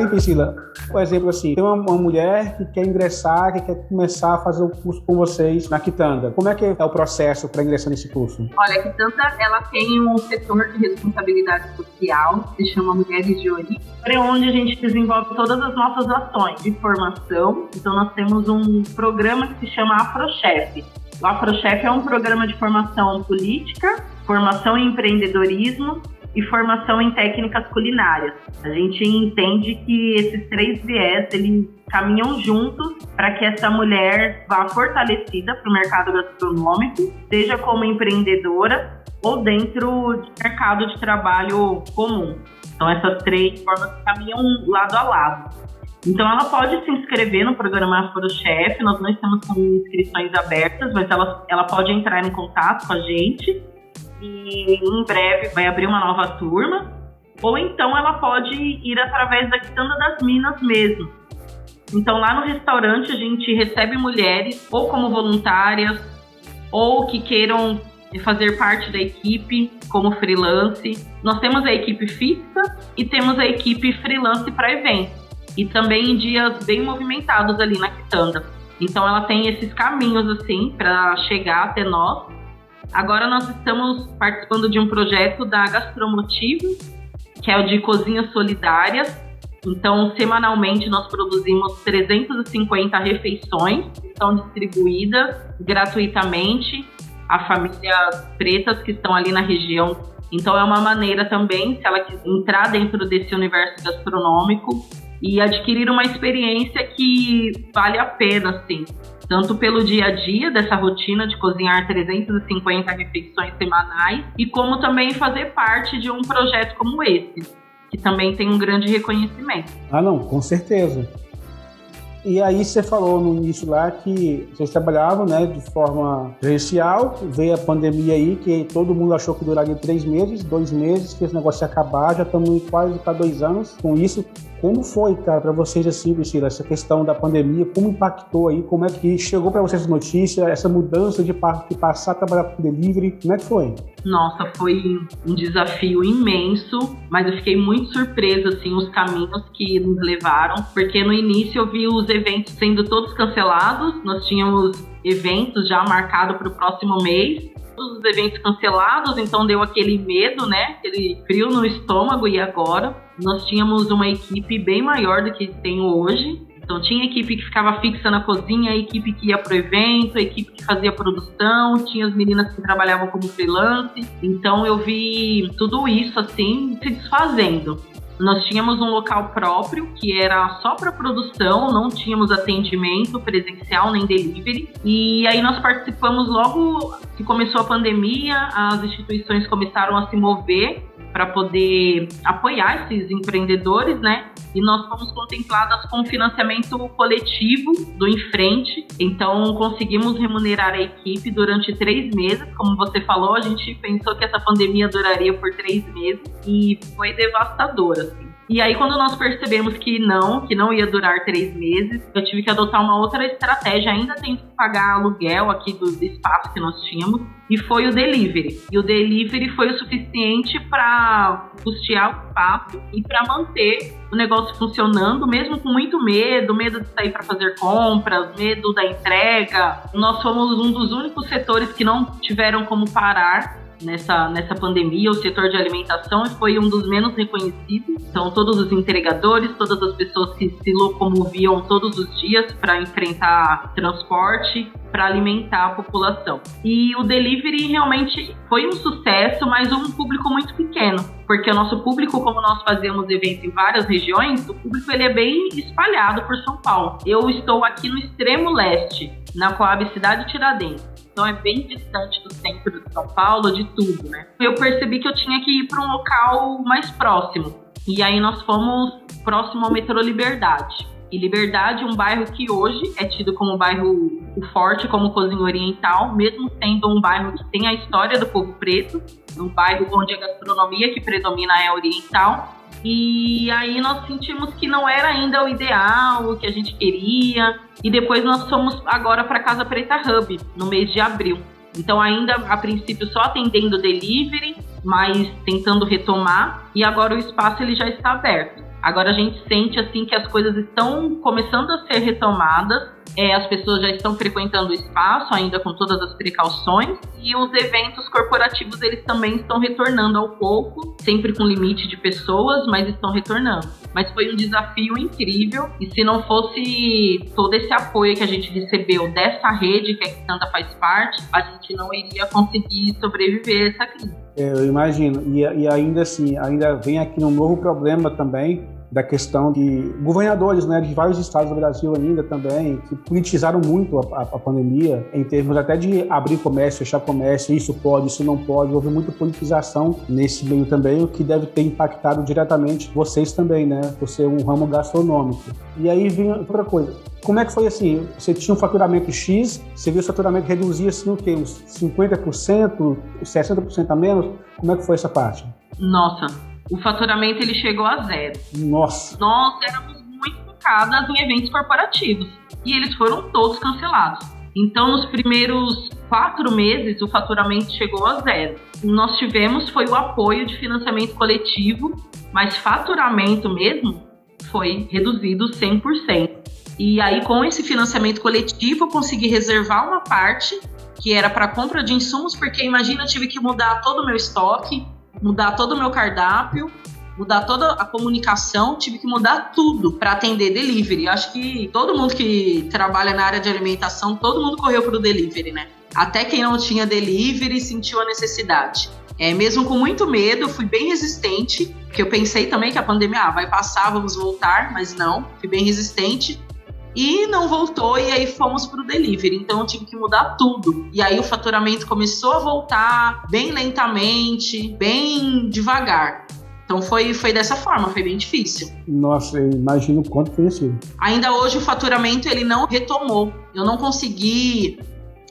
[0.00, 0.56] Aí, Priscila,
[0.90, 4.62] por exemplo, assim, tem uma, uma, mulher que quer ingressar, que quer começar a fazer
[4.62, 6.30] o curso com vocês na Quitanda.
[6.30, 8.48] Como é que é o processo para ingressar nesse curso?
[8.56, 13.50] Olha, a Quitanda, ela tem um setor de responsabilidade social, que se chama Mulheres de
[13.50, 13.78] Origem,
[14.16, 17.68] onde a gente desenvolve todas as nossas ações de formação.
[17.76, 20.82] Então, nós temos um programa que se chama AfroChef.
[21.20, 26.00] O AfroChef é um programa de formação política, formação em empreendedorismo
[26.34, 28.34] e formação em técnicas culinárias.
[28.62, 34.68] A gente entende que esses três viés eles caminham juntos para que essa mulher vá
[34.68, 42.38] fortalecida para o mercado gastronômico, seja como empreendedora ou dentro do mercado de trabalho comum.
[42.74, 45.70] Então essas três formas caminham lado a lado.
[46.06, 51.10] Então ela pode se inscrever no programa Afrochef, nós não estamos com inscrições abertas, mas
[51.10, 53.62] ela, ela pode entrar em contato com a gente
[54.20, 56.92] e em breve vai abrir uma nova turma.
[57.42, 61.10] Ou então ela pode ir através da Quitanda das Minas mesmo.
[61.94, 66.00] Então lá no restaurante a gente recebe mulheres ou como voluntárias
[66.70, 67.80] ou que queiram
[68.18, 71.06] fazer parte da equipe como freelance.
[71.22, 75.20] Nós temos a equipe fixa e temos a equipe freelance para eventos.
[75.56, 78.44] E também em dias bem movimentados ali na Quitanda.
[78.80, 82.26] Então ela tem esses caminhos assim para chegar até nós.
[82.92, 86.76] Agora nós estamos participando de um projeto da Gastromotivo,
[87.42, 89.16] que é o de cozinhas solidárias.
[89.66, 96.84] Então, semanalmente nós produzimos 350 refeições que são distribuídas gratuitamente
[97.28, 99.96] a famílias pretas que estão ali na região.
[100.32, 104.84] Então é uma maneira também, se ela quiser entrar dentro desse universo gastronômico
[105.22, 108.84] e adquirir uma experiência que vale a pena, assim,
[109.30, 115.14] tanto pelo dia a dia dessa rotina de cozinhar 350 refeições semanais e como também
[115.14, 117.48] fazer parte de um projeto como esse,
[117.88, 119.72] que também tem um grande reconhecimento.
[119.88, 121.08] Ah, não, com certeza.
[122.24, 127.54] E aí você falou no início lá que vocês trabalhavam né, de forma presencial, veio
[127.54, 131.32] a pandemia aí, que todo mundo achou que duraria três meses, dois meses, que esse
[131.32, 134.24] negócio ia acabar, já estamos quase para dois anos com isso.
[134.60, 138.84] Como foi, cara, para vocês assim, Priscila, essa questão da pandemia, como impactou aí, como
[138.84, 142.62] é que chegou para vocês essa notícia, essa mudança de, de passar a trabalhar com
[142.62, 143.74] delivery, como é que foi?
[144.04, 144.82] Nossa, foi
[145.26, 151.02] um desafio imenso, mas eu fiquei muito surpresa, assim, os caminhos que nos levaram, porque
[151.02, 156.48] no início eu vi os eventos sendo todos cancelados, nós tínhamos eventos já marcados para
[156.48, 160.76] o próximo mês, todos os eventos cancelados, então deu aquele medo, né?
[160.78, 165.80] Aquele frio no estômago e agora nós tínhamos uma equipe bem maior do que tem
[165.80, 166.40] hoje.
[166.62, 170.64] Então tinha equipe que ficava fixa na cozinha, equipe que ia pro evento, equipe que
[170.64, 174.08] fazia produção, tinha as meninas que trabalhavam como freelance.
[174.22, 177.82] Então eu vi tudo isso assim se desfazendo.
[178.20, 184.04] Nós tínhamos um local próprio que era só para produção, não tínhamos atendimento presencial nem
[184.04, 184.68] delivery.
[184.84, 190.89] E aí nós participamos logo que começou a pandemia, as instituições começaram a se mover
[191.12, 194.30] para poder apoiar esses empreendedores, né?
[194.54, 198.86] E nós fomos contempladas com financiamento coletivo do Enfrente.
[198.98, 202.44] Então, conseguimos remunerar a equipe durante três meses.
[202.56, 207.12] Como você falou, a gente pensou que essa pandemia duraria por três meses e foi
[207.12, 208.29] devastadora, assim.
[208.50, 212.42] E aí, quando nós percebemos que não, que não ia durar três meses, eu tive
[212.42, 213.92] que adotar uma outra estratégia.
[213.92, 218.60] Ainda tem que pagar aluguel aqui do espaço que nós tínhamos, e foi o delivery.
[218.72, 224.56] E o delivery foi o suficiente para custear o espaço e para manter o negócio
[224.56, 229.84] funcionando, mesmo com muito medo, medo de sair para fazer compras, medo da entrega.
[229.94, 235.14] Nós fomos um dos únicos setores que não tiveram como parar nessa, nessa pandemia, o
[235.14, 238.02] setor de alimentação foi um dos menos reconhecidos.
[238.08, 243.72] Então, todos os entregadores, todas as pessoas que se locomoviam todos os dias para enfrentar
[243.74, 246.40] transporte, para alimentar a população.
[246.64, 251.80] E o delivery realmente foi um sucesso, mas um público muito pequeno, porque o nosso
[251.84, 256.36] público, como nós fazemos eventos em várias regiões, o público ele é bem espalhado por
[256.38, 256.98] São Paulo.
[257.06, 262.32] Eu estou aqui no extremo leste, na Coab Cidade Tiradentes então é bem distante do
[262.32, 264.26] centro de São Paulo, de tudo, né?
[264.38, 267.64] Eu percebi que eu tinha que ir para um local mais próximo.
[267.86, 270.86] E aí nós fomos próximo ao metrô Liberdade.
[271.10, 274.20] E Liberdade, um bairro que hoje é tido como bairro
[274.52, 279.02] forte, como cozinha oriental, mesmo sendo um bairro que tem a história do povo preto,
[279.36, 284.88] um bairro onde a gastronomia que predomina é oriental, e aí nós sentimos que não
[284.88, 287.58] era ainda o ideal, o que a gente queria.
[287.84, 291.38] E depois nós fomos agora para Casa Preta Hub, no mês de abril.
[291.76, 296.70] Então, ainda a princípio só atendendo delivery, mas tentando retomar.
[296.74, 298.64] E agora o espaço ele já está aberto.
[298.82, 303.46] Agora a gente sente assim que as coisas estão começando a ser retomadas é, as
[303.46, 308.80] pessoas já estão frequentando o espaço, ainda com todas as precauções, e os eventos corporativos
[308.82, 313.68] eles também estão retornando ao pouco, sempre com limite de pessoas, mas estão retornando.
[313.94, 318.50] Mas foi um desafio incrível, e se não fosse todo esse apoio que a gente
[318.50, 323.68] recebeu dessa rede que a Quitanda faz parte, a gente não iria conseguir sobreviver a
[323.70, 324.16] essa crise.
[324.36, 325.22] É, eu imagino.
[325.34, 330.66] E, e ainda assim, ainda vem aqui um novo problema também, da questão de governadores
[330.66, 335.06] né, de vários estados do Brasil ainda também, que politizaram muito a, a, a, pandemia,
[335.12, 338.74] em termos até de abrir comércio, fechar comércio, isso pode, isso não pode.
[338.74, 343.80] Houve muita politização nesse meio também, o que deve ter impactado diretamente vocês também, né,
[343.98, 345.42] por ser um ramo gastronômico.
[345.76, 346.92] E aí vinha outra coisa.
[347.22, 348.08] Como é que foi assim?
[348.18, 351.34] Você tinha um faturamento X, você viu o faturamento reduzir assim o quê?
[351.34, 354.26] Uns 50%, 60% a menos?
[354.56, 355.46] Como é que foi essa parte?
[355.78, 358.38] Nossa, o faturamento ele chegou a zero.
[358.56, 359.18] Nossa.
[359.18, 362.28] Nós éramos muito focadas em eventos corporativos
[362.64, 364.26] e eles foram todos cancelados.
[364.56, 368.58] Então, nos primeiros quatro meses, o faturamento chegou a zero.
[368.82, 371.94] Nós tivemos foi o apoio de financiamento coletivo,
[372.32, 374.02] mas faturamento mesmo
[374.50, 376.40] foi reduzido 100%.
[376.78, 380.58] E aí, com esse financiamento coletivo, eu consegui reservar uma parte
[381.00, 384.16] que era para compra de insumos, porque imagina, eu tive que mudar todo o meu
[384.16, 384.86] estoque,
[385.22, 386.70] mudar todo o meu cardápio,
[387.16, 391.08] mudar toda a comunicação, tive que mudar tudo para atender delivery.
[391.08, 394.98] Acho que todo mundo que trabalha na área de alimentação, todo mundo correu para o
[394.98, 395.68] delivery, né?
[395.94, 398.90] Até quem não tinha delivery sentiu a necessidade.
[399.18, 403.24] É, mesmo com muito medo, fui bem resistente, porque eu pensei também que a pandemia
[403.24, 406.40] ah, vai passar, vamos voltar, mas não, fui bem resistente
[406.94, 409.36] e não voltou e aí fomos para o delivery.
[409.36, 410.88] Então eu tive que mudar tudo.
[410.92, 416.26] E aí o faturamento começou a voltar bem lentamente, bem devagar.
[416.64, 418.70] Então foi, foi dessa forma, foi bem difícil.
[418.86, 420.78] Nossa, eu imagino quanto foi sido.
[421.00, 423.32] Ainda hoje o faturamento ele não retomou.
[423.54, 424.78] Eu não consegui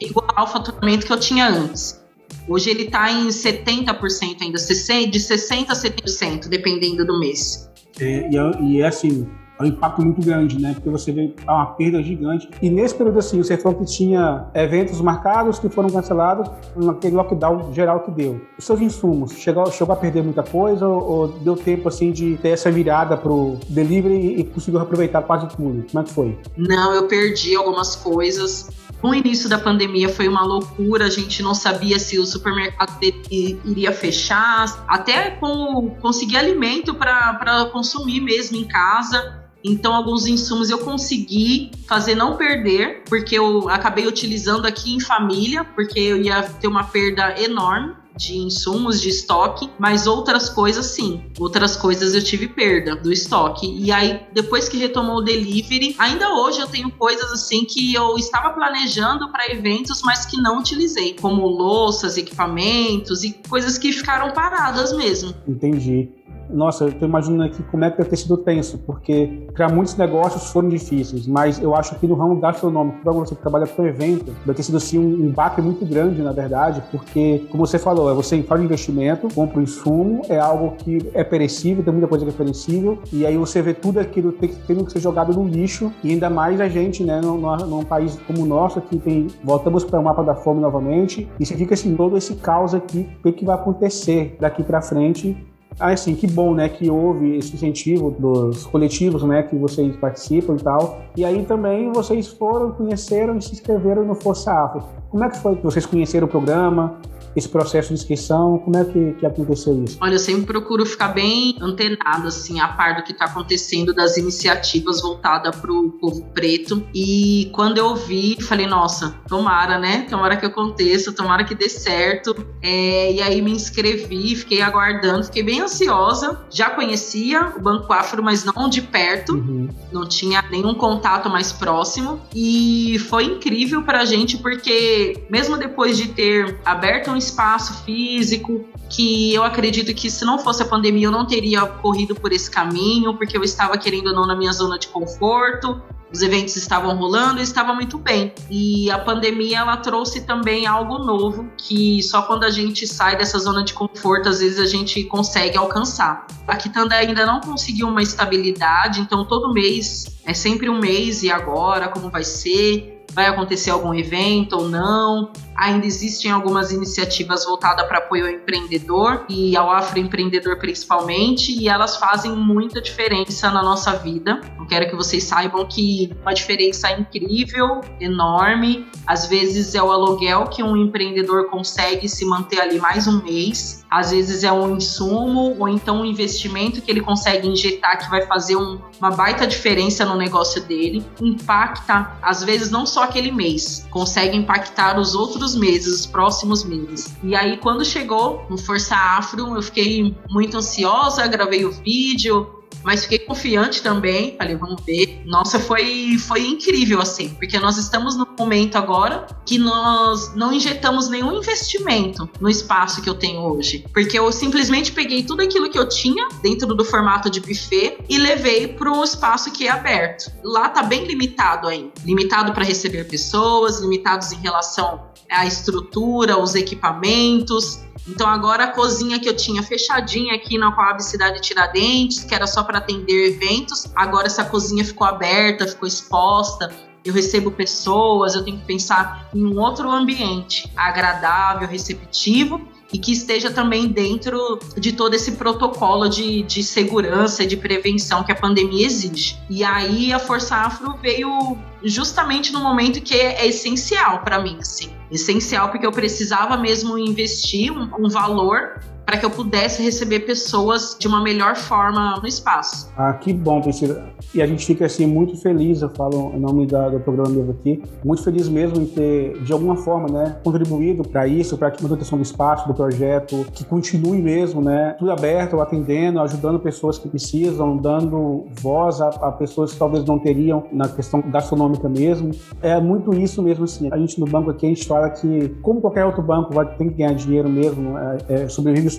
[0.01, 1.99] igualar o faturamento que eu tinha antes.
[2.47, 7.69] Hoje ele está em 70% ainda, de 60% a 70%, dependendo do mês.
[7.99, 9.27] É, e, é, e é assim,
[9.59, 10.73] é um impacto muito grande, né?
[10.73, 12.49] Porque você vê uma perda gigante.
[12.61, 17.73] E nesse período assim, você falou que tinha eventos marcados que foram cancelados naquele lockdown
[17.73, 18.41] geral que deu.
[18.57, 22.37] Os seus insumos, chegou, chegou a perder muita coisa ou, ou deu tempo assim de
[22.37, 25.85] ter essa virada pro delivery e conseguiu aproveitar quase tudo?
[25.91, 26.39] Como é que foi?
[26.55, 28.69] Não, eu perdi algumas coisas.
[29.03, 32.97] No início da pandemia foi uma loucura, a gente não sabia se o supermercado
[33.31, 39.48] iria fechar, até com conseguir alimento para consumir mesmo em casa.
[39.63, 45.63] Então, alguns insumos eu consegui fazer não perder, porque eu acabei utilizando aqui em família,
[45.63, 51.23] porque eu ia ter uma perda enorme de insumos, de estoque, mas outras coisas sim.
[51.39, 53.65] Outras coisas eu tive perda do estoque.
[53.65, 58.17] E aí, depois que retomou o delivery, ainda hoje eu tenho coisas assim que eu
[58.17, 64.33] estava planejando para eventos, mas que não utilizei, como louças, equipamentos e coisas que ficaram
[64.33, 65.33] paradas mesmo.
[65.47, 66.18] Entendi
[66.49, 69.95] nossa, eu estou imaginando aqui como é que deve ter sido tenso, porque criar muitos
[69.95, 73.85] negócios foram difíceis, mas eu acho que no ramo gastronômico, para você que trabalha com
[73.85, 77.77] evento, deve ter sido assim um, um baque muito grande, na verdade, porque, como você
[77.77, 81.93] falou, é você faz um investimento, compra um insumo, é algo que é perecível, tem
[81.93, 85.33] muita coisa que é perecível, e aí você vê tudo aquilo tendo que ser jogado
[85.33, 88.97] no lixo, e ainda mais a gente, né, num, num país como o nosso, que
[88.97, 92.73] tem, voltamos para o mapa da fome novamente, e você fica assim, todo esse caos
[92.73, 95.38] aqui, o que vai acontecer daqui para frente
[95.79, 100.55] ah, assim, que bom, né, que houve esse incentivo dos coletivos, né, que vocês participam
[100.55, 101.01] e tal.
[101.15, 104.84] E aí também vocês foram, conheceram e se inscreveram no Força Afro.
[105.10, 106.97] Como é que foi que vocês conheceram o programa?
[107.35, 108.59] Esse processo de inscrição?
[108.59, 109.97] Como é que, que aconteceu isso?
[110.01, 114.17] Olha, eu sempre procuro ficar bem antenado, assim, a par do que está acontecendo das
[114.17, 116.83] iniciativas voltadas para o povo preto.
[116.93, 120.05] E quando eu vi, falei, nossa, tomara, né?
[120.09, 122.35] Tomara que aconteça, tomara que dê certo.
[122.61, 126.39] É, e aí me inscrevi, fiquei aguardando, fiquei bem ansiosa.
[126.49, 129.69] Já conhecia o Banco Afro, mas não de perto, uhum.
[129.91, 132.19] não tinha nenhum contato mais próximo.
[132.33, 138.65] E foi incrível para a gente, porque mesmo depois de ter aberto um espaço físico,
[138.89, 142.49] que eu acredito que se não fosse a pandemia eu não teria corrido por esse
[142.49, 145.79] caminho, porque eu estava querendo ou não na minha zona de conforto,
[146.12, 148.34] os eventos estavam rolando e estava muito bem.
[148.49, 153.38] E a pandemia ela trouxe também algo novo que só quando a gente sai dessa
[153.38, 156.25] zona de conforto às vezes a gente consegue alcançar.
[156.47, 161.32] A Quitanda ainda não conseguiu uma estabilidade, então todo mês é sempre um mês e
[161.32, 163.05] agora como vai ser?
[163.12, 165.32] Vai acontecer algum evento ou não?
[165.59, 171.97] Ainda existem algumas iniciativas voltadas para apoio ao empreendedor e ao afroempreendedor principalmente, e elas
[171.97, 174.39] fazem muita diferença na nossa vida.
[174.57, 178.87] Eu quero que vocês saibam que uma diferença incrível, enorme.
[179.05, 183.83] Às vezes é o aluguel que um empreendedor consegue se manter ali mais um mês,
[183.89, 188.25] às vezes é um insumo ou então um investimento que ele consegue injetar que vai
[188.27, 191.03] fazer um, uma baita diferença no negócio dele.
[191.19, 197.15] Impacta, às vezes, não só aquele mês, consegue impactar os outros meses, os próximos meses.
[197.23, 203.04] E aí, quando chegou no Força Afro, eu fiquei muito ansiosa, gravei o vídeo, mas
[203.04, 204.36] fiquei confiante também.
[204.38, 205.21] Falei, vamos ver.
[205.25, 211.10] Nossa, foi, foi incrível, assim, porque nós estamos no momento agora que nós não injetamos
[211.10, 213.86] nenhum investimento no espaço que eu tenho hoje.
[213.94, 218.17] Porque eu simplesmente peguei tudo aquilo que eu tinha dentro do formato de buffet e
[218.17, 220.32] levei para um espaço que é aberto.
[220.44, 221.92] Lá tá bem limitado ainda.
[222.06, 227.82] Limitado para receber pessoas, limitados em relação à estrutura, os equipamentos.
[228.10, 232.47] Então agora a cozinha que eu tinha fechadinha aqui na Coab Cidade Tiradentes, que era
[232.47, 236.71] só para atender eventos, agora essa cozinha ficou aberta, ficou exposta.
[237.05, 243.12] Eu recebo pessoas, eu tenho que pensar em um outro ambiente agradável, receptivo e que
[243.12, 248.35] esteja também dentro de todo esse protocolo de, de segurança e de prevenção que a
[248.35, 249.37] pandemia exige.
[249.50, 254.90] E aí a Força Afro veio justamente no momento que é, essencial para mim, assim.
[255.12, 258.79] Essencial porque eu precisava mesmo investir um, um valor
[259.10, 262.91] para que eu pudesse receber pessoas de uma melhor forma no espaço.
[262.95, 264.07] Ah, que bom, Priscila.
[264.35, 267.51] E a gente fica assim muito feliz, eu falo em nome da, do programa mesmo
[267.60, 271.73] aqui, muito feliz mesmo em ter, de alguma forma, né, contribuído para isso, para a
[271.81, 277.10] manutenção do espaço, do projeto, que continue mesmo, né, tudo aberto, atendendo, ajudando pessoas que
[277.10, 282.29] precisam, dando voz a, a pessoas que talvez não teriam na questão gastronômica mesmo.
[282.62, 283.89] É muito isso mesmo, assim.
[283.91, 286.85] A gente no banco aqui, a gente fala que, como qualquer outro banco, vai ter
[286.85, 288.98] que ganhar dinheiro mesmo, é, é, sobrevive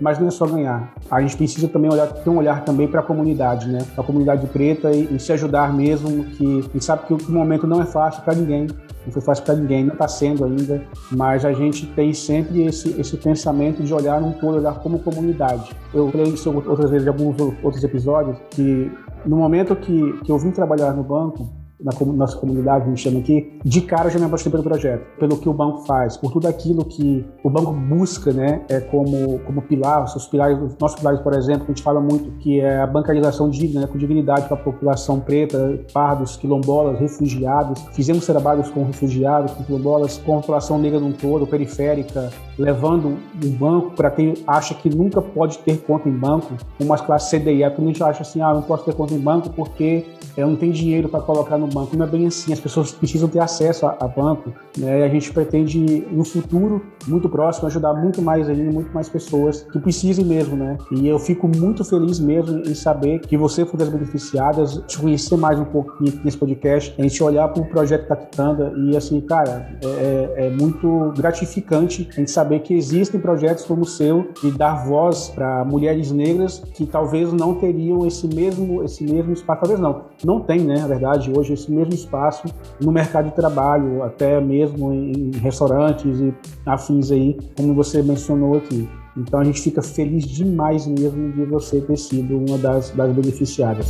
[0.00, 0.94] mas não é só ganhar.
[1.10, 3.78] A gente precisa também olhar, ter um olhar também para a comunidade, né?
[3.96, 7.66] A comunidade preta e, e, se ajudar mesmo, que a gente sabe que o momento
[7.66, 8.66] não é fácil para ninguém,
[9.04, 13.00] não foi fácil para ninguém, não está sendo ainda, mas a gente tem sempre esse,
[13.00, 15.70] esse pensamento de olhar um todo, olhar como comunidade.
[15.92, 18.90] Eu falei isso outras vezes em alguns outros episódios, que
[19.24, 23.58] no momento que, que eu vim trabalhar no banco, na nossa comunidade, gente chama aqui,
[23.64, 26.46] de cara eu já me apaixonei pelo projeto, pelo que o banco faz, por tudo
[26.46, 31.20] aquilo que o banco busca, né, é como, como pilar, os pilares, os nossos pilares,
[31.20, 34.56] por exemplo, a gente fala muito que é a bancarização digna, né, com dignidade para
[34.56, 37.80] a população preta, pardos, quilombolas, refugiados.
[37.92, 43.50] Fizemos trabalhos com refugiados, com quilombolas, com a população negra num todo, periférica, levando um
[43.50, 47.64] banco para quem acha que nunca pode ter conta em banco, como as classes CDI,
[47.64, 50.04] a gente acha assim, ah, não posso ter conta em banco porque
[50.36, 51.96] eu não tenho dinheiro para colocar no banco.
[51.96, 55.00] Não é bem assim, as pessoas precisam ter acesso a, a banco, né?
[55.00, 59.62] E a gente pretende, no futuro muito próximo, ajudar muito mais ali, muito mais pessoas
[59.62, 60.76] que precisem mesmo, né?
[60.92, 65.36] E eu fico muito feliz mesmo em saber que você foi das beneficiadas, te conhecer
[65.36, 69.20] mais um pouquinho nesse podcast, a gente olhar para o projeto da Quitanda e assim,
[69.20, 74.30] cara, é, é, é muito gratificante a gente saber que existem projetos como o seu
[74.42, 79.60] e dar voz para mulheres negras que talvez não teriam esse mesmo, esse mesmo espaço,
[79.60, 82.48] talvez não, não tem, né, na verdade, hoje esse mesmo espaço
[82.80, 86.34] no mercado de trabalho, até mesmo em restaurantes e
[86.64, 88.88] afins aí, como você mencionou aqui.
[89.16, 93.88] Então a gente fica feliz demais mesmo de você ter sido uma das, das beneficiárias.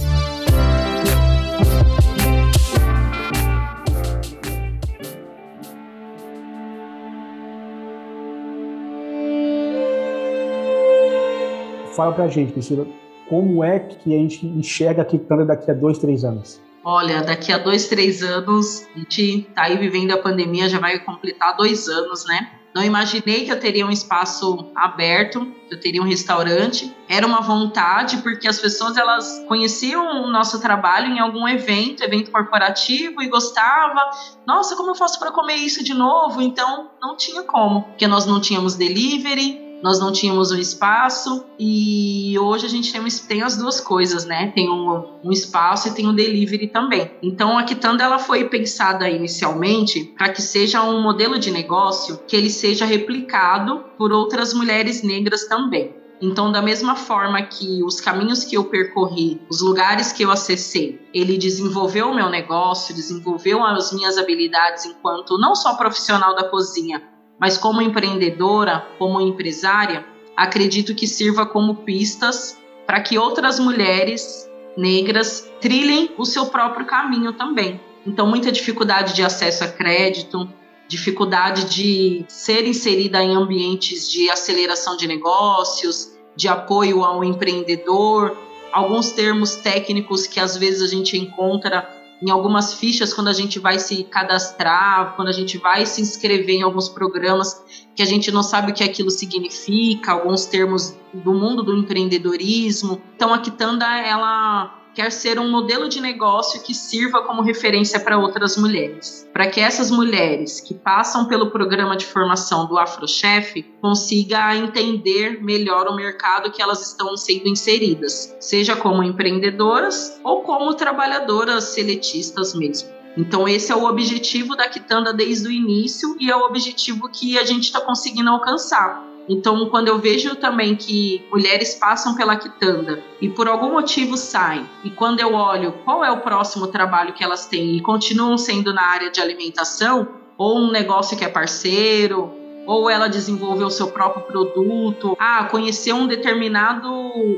[11.94, 12.86] Fala pra gente, Priscila,
[13.28, 16.60] como é que a gente enxerga a Quitanda daqui a dois, três anos?
[16.84, 20.98] Olha, daqui a dois, três anos, a gente tá aí vivendo a pandemia, já vai
[20.98, 22.52] completar dois anos, né?
[22.74, 26.94] Não imaginei que eu teria um espaço aberto, que eu teria um restaurante.
[27.08, 32.30] Era uma vontade, porque as pessoas elas conheciam o nosso trabalho em algum evento, evento
[32.30, 34.00] corporativo, e gostava.
[34.46, 36.40] Nossa, como eu faço para comer isso de novo?
[36.40, 42.38] Então, não tinha como, porque nós não tínhamos delivery, nós não tínhamos um espaço e
[42.38, 44.52] hoje a gente tem, tem as duas coisas, né?
[44.54, 47.10] Tem um, um espaço e tem um delivery também.
[47.22, 52.36] Então a Quitanda ela foi pensada inicialmente para que seja um modelo de negócio que
[52.36, 56.00] ele seja replicado por outras mulheres negras também.
[56.22, 61.00] Então, da mesma forma que os caminhos que eu percorri, os lugares que eu acessei,
[61.14, 67.02] ele desenvolveu o meu negócio, desenvolveu as minhas habilidades enquanto não só profissional da cozinha,
[67.40, 70.04] mas como empreendedora, como empresária,
[70.36, 77.32] acredito que sirva como pistas para que outras mulheres negras trilhem o seu próprio caminho
[77.32, 77.80] também.
[78.06, 80.48] Então, muita dificuldade de acesso a crédito,
[80.88, 88.36] dificuldade de ser inserida em ambientes de aceleração de negócios, de apoio ao empreendedor,
[88.72, 93.58] alguns termos técnicos que às vezes a gente encontra em algumas fichas quando a gente
[93.58, 97.64] vai se cadastrar, quando a gente vai se inscrever em alguns programas
[97.94, 103.00] que a gente não sabe o que aquilo significa, alguns termos do mundo do empreendedorismo.
[103.16, 108.18] Então a Quitanda ela quer ser um modelo de negócio que sirva como referência para
[108.18, 114.54] outras mulheres, para que essas mulheres que passam pelo programa de formação do Afrochef consiga
[114.54, 121.64] entender melhor o mercado que elas estão sendo inseridas, seja como empreendedoras ou como trabalhadoras
[121.64, 122.90] seletistas mesmo.
[123.16, 127.38] Então, esse é o objetivo da Quitanda desde o início e é o objetivo que
[127.38, 129.09] a gente está conseguindo alcançar.
[129.28, 134.68] Então, quando eu vejo também que mulheres passam pela quitanda e por algum motivo saem,
[134.82, 138.72] e quando eu olho qual é o próximo trabalho que elas têm e continuam sendo
[138.72, 142.32] na área de alimentação, ou um negócio que é parceiro,
[142.66, 146.88] ou ela desenvolveu o seu próprio produto, ah, conheceu um determinado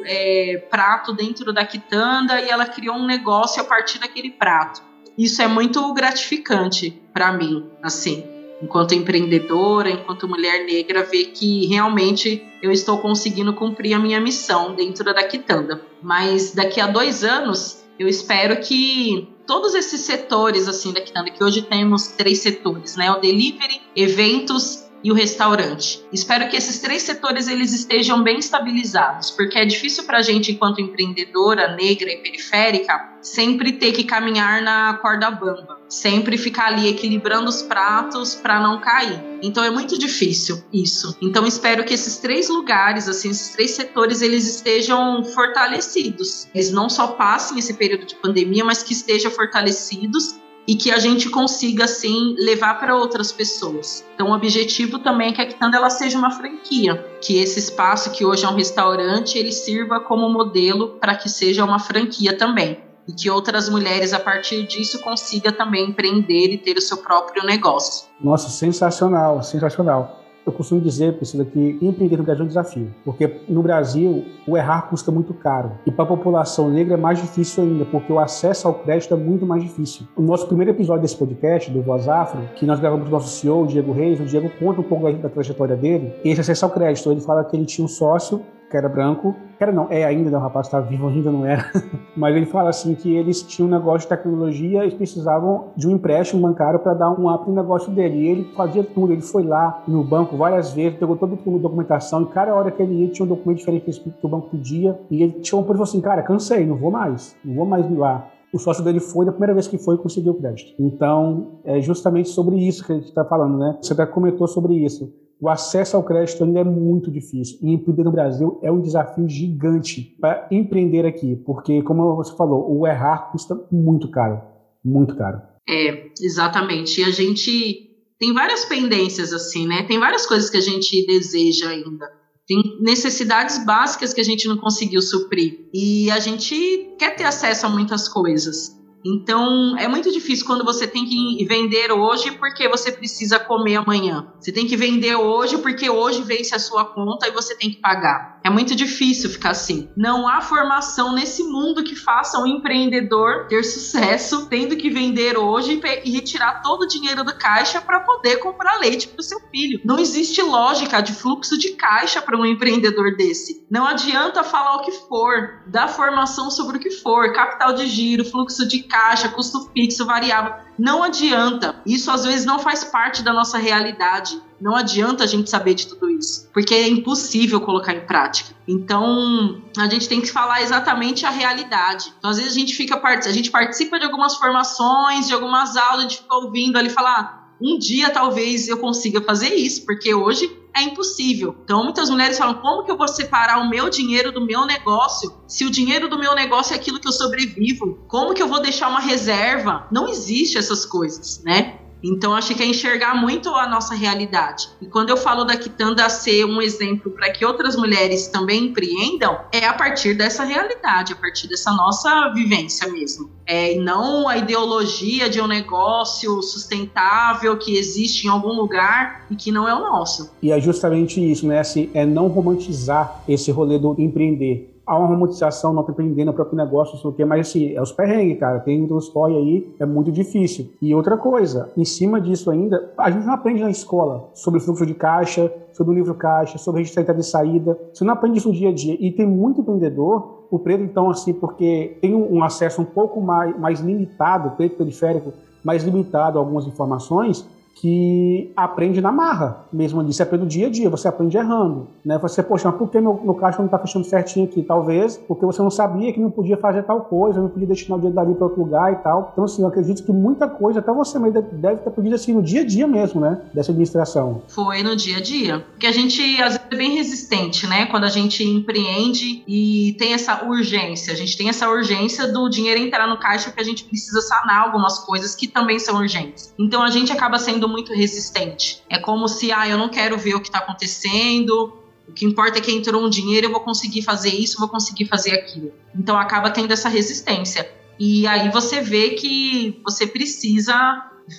[0.04, 4.82] é, prato dentro da quitanda e ela criou um negócio a partir daquele prato.
[5.16, 12.46] Isso é muito gratificante para mim, assim enquanto empreendedora, enquanto mulher negra, ver que realmente
[12.62, 15.82] eu estou conseguindo cumprir a minha missão dentro da Quitanda.
[16.00, 21.42] Mas daqui a dois anos, eu espero que todos esses setores assim da Quitanda, que
[21.42, 23.10] hoje temos três setores, né?
[23.10, 26.00] O delivery, eventos e o restaurante.
[26.12, 30.52] Espero que esses três setores eles estejam bem estabilizados, porque é difícil para a gente,
[30.52, 36.88] enquanto empreendedora negra e periférica, sempre ter que caminhar na corda bamba, sempre ficar ali
[36.88, 39.22] equilibrando os pratos para não cair.
[39.42, 41.14] Então é muito difícil isso.
[41.20, 46.48] Então espero que esses três lugares, assim, esses três setores, eles estejam fortalecidos.
[46.54, 50.34] Eles não só passem esse período de pandemia, mas que estejam fortalecidos
[50.66, 54.02] e que a gente consiga assim levar para outras pessoas.
[54.14, 58.12] Então o objetivo também é que a Quitanda ela seja uma franquia, que esse espaço
[58.12, 62.78] que hoje é um restaurante, ele sirva como modelo para que seja uma franquia também.
[63.06, 67.44] E que outras mulheres, a partir disso, consiga também empreender e ter o seu próprio
[67.44, 68.06] negócio.
[68.20, 70.22] Nossa, sensacional, sensacional.
[70.44, 74.56] Eu costumo dizer, Priscila, que empreender no Brasil é um desafio, porque no Brasil o
[74.56, 75.78] errar custa muito caro.
[75.86, 79.16] E para a população negra é mais difícil ainda, porque o acesso ao crédito é
[79.16, 80.04] muito mais difícil.
[80.16, 83.28] O nosso primeiro episódio desse podcast, do Voz Afro, que nós gravamos com o nosso
[83.28, 86.72] CEO, o Diego Reis, o Diego conta um pouco da trajetória dele, esse acesso ao
[86.72, 87.12] crédito.
[87.12, 90.30] Ele fala que ele tinha um sócio que era branco, que era não, é ainda,
[90.30, 91.70] né, o rapaz estava vivo ainda, não era,
[92.16, 95.90] mas ele fala assim que eles tinham um negócio de tecnologia e precisavam de um
[95.90, 99.42] empréstimo bancário para dar um up no negócio dele, e ele fazia tudo, ele foi
[99.42, 103.08] lá no banco várias vezes, pegou toda a documentação, e cada hora que ele ia
[103.08, 106.22] tinha um documento diferente que o banco pedia, e ele tinha um falou assim, cara,
[106.22, 108.26] cansei, não vou mais, não vou mais lá.
[108.54, 110.74] O sócio dele foi, da primeira vez que foi, conseguiu o crédito.
[110.78, 113.78] Então, é justamente sobre isso que a gente está falando, né?
[113.80, 115.10] Você até comentou sobre isso
[115.42, 117.58] o acesso ao crédito ainda é muito difícil.
[117.60, 122.72] E empreender no Brasil é um desafio gigante para empreender aqui, porque, como você falou,
[122.72, 124.40] o errar custa muito caro.
[124.84, 125.42] Muito caro.
[125.68, 127.00] É, exatamente.
[127.00, 127.90] E a gente
[128.20, 129.82] tem várias pendências, assim, né?
[129.82, 132.08] Tem várias coisas que a gente deseja ainda.
[132.46, 135.68] Tem necessidades básicas que a gente não conseguiu suprir.
[135.74, 138.80] E a gente quer ter acesso a muitas coisas.
[139.04, 144.26] Então, é muito difícil quando você tem que vender hoje porque você precisa comer amanhã.
[144.38, 147.80] Você tem que vender hoje porque hoje vence a sua conta e você tem que
[147.80, 148.31] pagar.
[148.44, 149.88] É muito difícil ficar assim.
[149.96, 155.80] Não há formação nesse mundo que faça um empreendedor ter sucesso tendo que vender hoje
[156.04, 159.80] e retirar todo o dinheiro do caixa para poder comprar leite para o seu filho.
[159.84, 163.64] Não existe lógica de fluxo de caixa para um empreendedor desse.
[163.70, 168.24] Não adianta falar o que for, dar formação sobre o que for, capital de giro,
[168.24, 170.54] fluxo de caixa, custo fixo, variável.
[170.78, 171.80] Não adianta.
[171.86, 174.40] Isso às vezes não faz parte da nossa realidade.
[174.62, 178.54] Não adianta a gente saber de tudo isso, porque é impossível colocar em prática.
[178.66, 182.14] Então, a gente tem que falar exatamente a realidade.
[182.16, 185.98] Então, às vezes a gente fica a gente participa de algumas formações, de algumas aulas,
[185.98, 190.14] a gente fica ouvindo ali falar, ah, um dia talvez eu consiga fazer isso, porque
[190.14, 191.56] hoje é impossível.
[191.64, 195.32] Então, muitas mulheres falam: como que eu vou separar o meu dinheiro do meu negócio?
[195.46, 198.60] Se o dinheiro do meu negócio é aquilo que eu sobrevivo, como que eu vou
[198.60, 199.86] deixar uma reserva?
[199.90, 201.81] Não existe essas coisas, né?
[202.02, 204.68] Então, acho que é enxergar muito a nossa realidade.
[204.80, 209.38] E quando eu falo da Quitanda ser um exemplo para que outras mulheres também empreendam,
[209.52, 213.30] é a partir dessa realidade, a partir dessa nossa vivência mesmo.
[213.46, 219.36] É, e não a ideologia de um negócio sustentável que existe em algum lugar e
[219.36, 220.32] que não é o nosso.
[220.42, 221.60] E é justamente isso, né?
[221.60, 226.56] Assim, é não romantizar esse rolê do empreender há uma romantização, não empreendendo o próprio
[226.56, 228.60] negócio, não sei o quê, mas assim, é os perrengues, cara.
[228.60, 230.70] Tem uns corre aí, é muito difícil.
[230.82, 234.84] E outra coisa, em cima disso ainda, a gente não aprende na escola sobre fluxo
[234.84, 237.78] de caixa, sobre o livro caixa, sobre registro de entrada e saída.
[237.92, 238.96] Você não aprende isso no dia a dia.
[239.00, 243.58] E tem muito empreendedor, o preto, então, assim, porque tem um acesso um pouco mais,
[243.58, 245.32] mais limitado, preto periférico,
[245.64, 250.66] mais limitado a algumas informações, que aprende na marra, mesmo ali, você aprende no dia
[250.66, 252.18] a dia, você aprende errando, né?
[252.18, 254.62] Você, poxa, mas por que meu, meu caixa não está fechando certinho aqui?
[254.62, 258.00] Talvez porque você não sabia que não podia fazer tal coisa, não podia destinar o
[258.00, 259.30] dinheiro dali para outro lugar e tal.
[259.32, 262.42] Então, assim, eu acredito que muita coisa, até você mesmo deve ter aprendido assim no
[262.42, 263.40] dia a dia mesmo, né?
[263.52, 264.42] Dessa administração.
[264.48, 265.60] Foi no dia a dia.
[265.70, 267.86] Porque a gente, às vezes, é bem resistente, né?
[267.86, 271.12] Quando a gente empreende e tem essa urgência.
[271.12, 274.66] A gente tem essa urgência do dinheiro entrar no caixa porque a gente precisa sanar
[274.66, 276.54] algumas coisas que também são urgentes.
[276.58, 278.82] Então, a gente acaba sendo muito resistente.
[278.88, 281.72] É como se, ah, eu não quero ver o que está acontecendo,
[282.08, 285.06] o que importa é que entrou um dinheiro, eu vou conseguir fazer isso, vou conseguir
[285.06, 285.72] fazer aquilo.
[285.94, 287.70] Então acaba tendo essa resistência.
[287.98, 290.74] E aí você vê que você precisa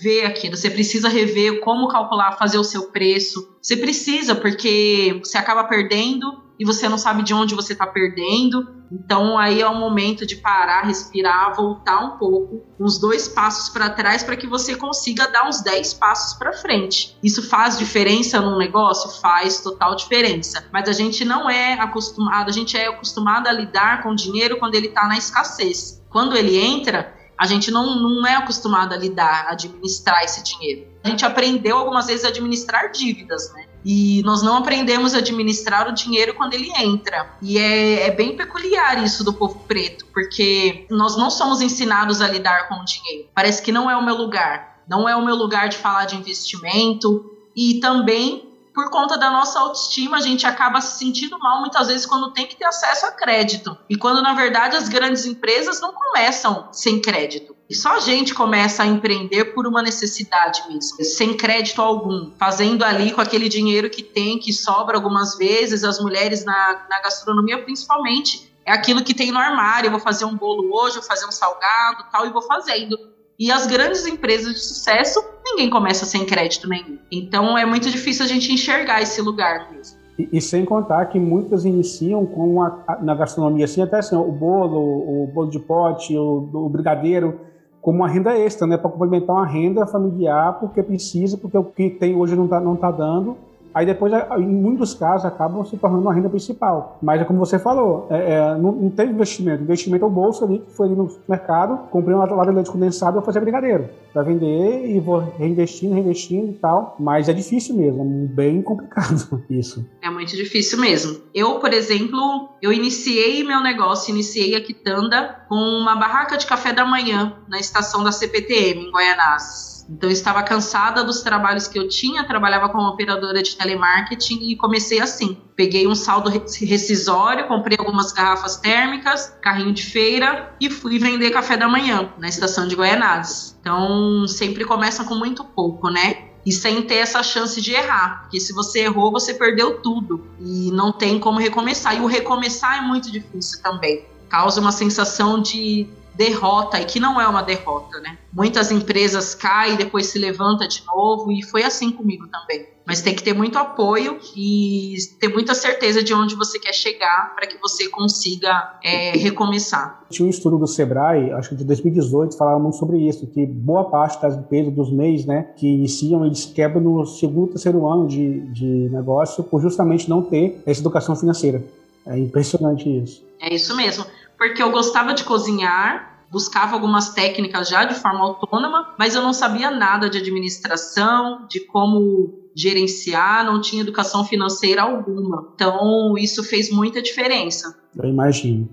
[0.01, 3.55] ver aquilo, você precisa rever como calcular, fazer o seu preço.
[3.61, 8.83] Você precisa, porque você acaba perdendo e você não sabe de onde você está perdendo.
[8.91, 13.89] Então aí é o momento de parar, respirar, voltar um pouco, uns dois passos para
[13.89, 17.17] trás para que você consiga dar uns dez passos para frente.
[17.23, 19.09] Isso faz diferença no negócio?
[19.19, 20.65] Faz total diferença.
[20.71, 24.75] Mas a gente não é acostumado, a gente é acostumado a lidar com dinheiro quando
[24.75, 26.01] ele está na escassez.
[26.09, 30.87] Quando ele entra, a gente não, não é acostumado a lidar, a administrar esse dinheiro.
[31.03, 33.65] A gente aprendeu algumas vezes a administrar dívidas, né?
[33.85, 37.35] E nós não aprendemos a administrar o dinheiro quando ele entra.
[37.41, 42.27] E é, é, bem peculiar isso do povo preto, porque nós não somos ensinados a
[42.27, 43.27] lidar com o dinheiro.
[43.33, 44.81] Parece que não é o meu lugar.
[44.87, 47.29] Não é o meu lugar de falar de investimento.
[47.55, 52.05] E também por conta da nossa autoestima, a gente acaba se sentindo mal muitas vezes
[52.05, 53.77] quando tem que ter acesso a crédito.
[53.87, 57.55] E quando, na verdade, as grandes empresas não começam sem crédito.
[57.69, 62.83] E só a gente começa a empreender por uma necessidade mesmo, sem crédito algum, fazendo
[62.83, 67.63] ali com aquele dinheiro que tem, que sobra algumas vezes, as mulheres na, na gastronomia
[67.63, 68.51] principalmente.
[68.65, 69.87] É aquilo que tem no armário.
[69.87, 72.97] Eu vou fazer um bolo hoje, vou fazer um salgado, tal, e vou fazendo.
[73.43, 76.97] E as grandes empresas de sucesso, ninguém começa sem crédito nenhum.
[77.11, 79.99] Então é muito difícil a gente enxergar esse lugar mesmo.
[80.17, 84.15] E, e sem contar que muitas iniciam com a, a, na gastronomia, assim, até assim,
[84.15, 87.37] o bolo, o bolo de pote, o, o brigadeiro,
[87.81, 91.89] como uma renda extra, né, para complementar uma renda familiar, porque precisa, porque o que
[91.89, 93.35] tem hoje não está não tá dando
[93.73, 96.99] Aí depois, em muitos casos, acabam se tornando uma renda principal.
[97.01, 99.63] Mas é como você falou, é, é, não, não teve investimento.
[99.63, 102.71] investimento é o bolso ali, que foi ali no mercado, comprei uma lata de leite
[102.71, 103.89] condensado e vou fazer brigadeiro.
[104.13, 106.95] Para vender e vou reinvestindo, reinvestindo e tal.
[106.99, 109.85] Mas é difícil mesmo, é bem complicado isso.
[110.01, 111.19] É muito difícil mesmo.
[111.33, 116.71] Eu, por exemplo, eu iniciei meu negócio, iniciei a Quitanda com uma barraca de café
[116.71, 119.72] da manhã na estação da CPTM, em Guaianazes.
[119.93, 124.55] Então eu estava cansada dos trabalhos que eu tinha, trabalhava como operadora de telemarketing e
[124.55, 125.37] comecei assim.
[125.55, 131.55] Peguei um saldo rescisório, comprei algumas garrafas térmicas, carrinho de feira e fui vender café
[131.55, 133.55] da manhã na estação de Goianazes.
[133.61, 136.29] Então sempre começa com muito pouco, né?
[136.45, 140.69] e sem ter essa chance de errar, porque se você errou, você perdeu tudo e
[140.71, 141.95] não tem como recomeçar.
[141.95, 144.05] E o recomeçar é muito difícil também.
[144.27, 148.17] Causa uma sensação de derrota e que não é uma derrota, né?
[148.31, 152.67] Muitas empresas caem e depois se levanta de novo e foi assim comigo também.
[152.85, 157.33] Mas tem que ter muito apoio e ter muita certeza de onde você quer chegar
[157.33, 160.03] para que você consiga é, recomeçar.
[160.09, 163.85] Tinha um estudo do Sebrae, acho que de 2018, falava muito sobre isso, que boa
[163.85, 168.41] parte das empresas, dos MEIs, né, que iniciam, eles quebram no segundo, terceiro ano de,
[168.51, 171.63] de negócio por justamente não ter essa educação financeira.
[172.05, 173.23] É impressionante isso.
[173.39, 174.05] É isso mesmo
[174.37, 179.33] porque eu gostava de cozinhar, buscava algumas técnicas já de forma autônoma, mas eu não
[179.33, 185.51] sabia nada de administração, de como gerenciar, não tinha educação financeira alguma.
[185.55, 187.77] Então, isso fez muita diferença.
[187.95, 188.69] Eu imagino.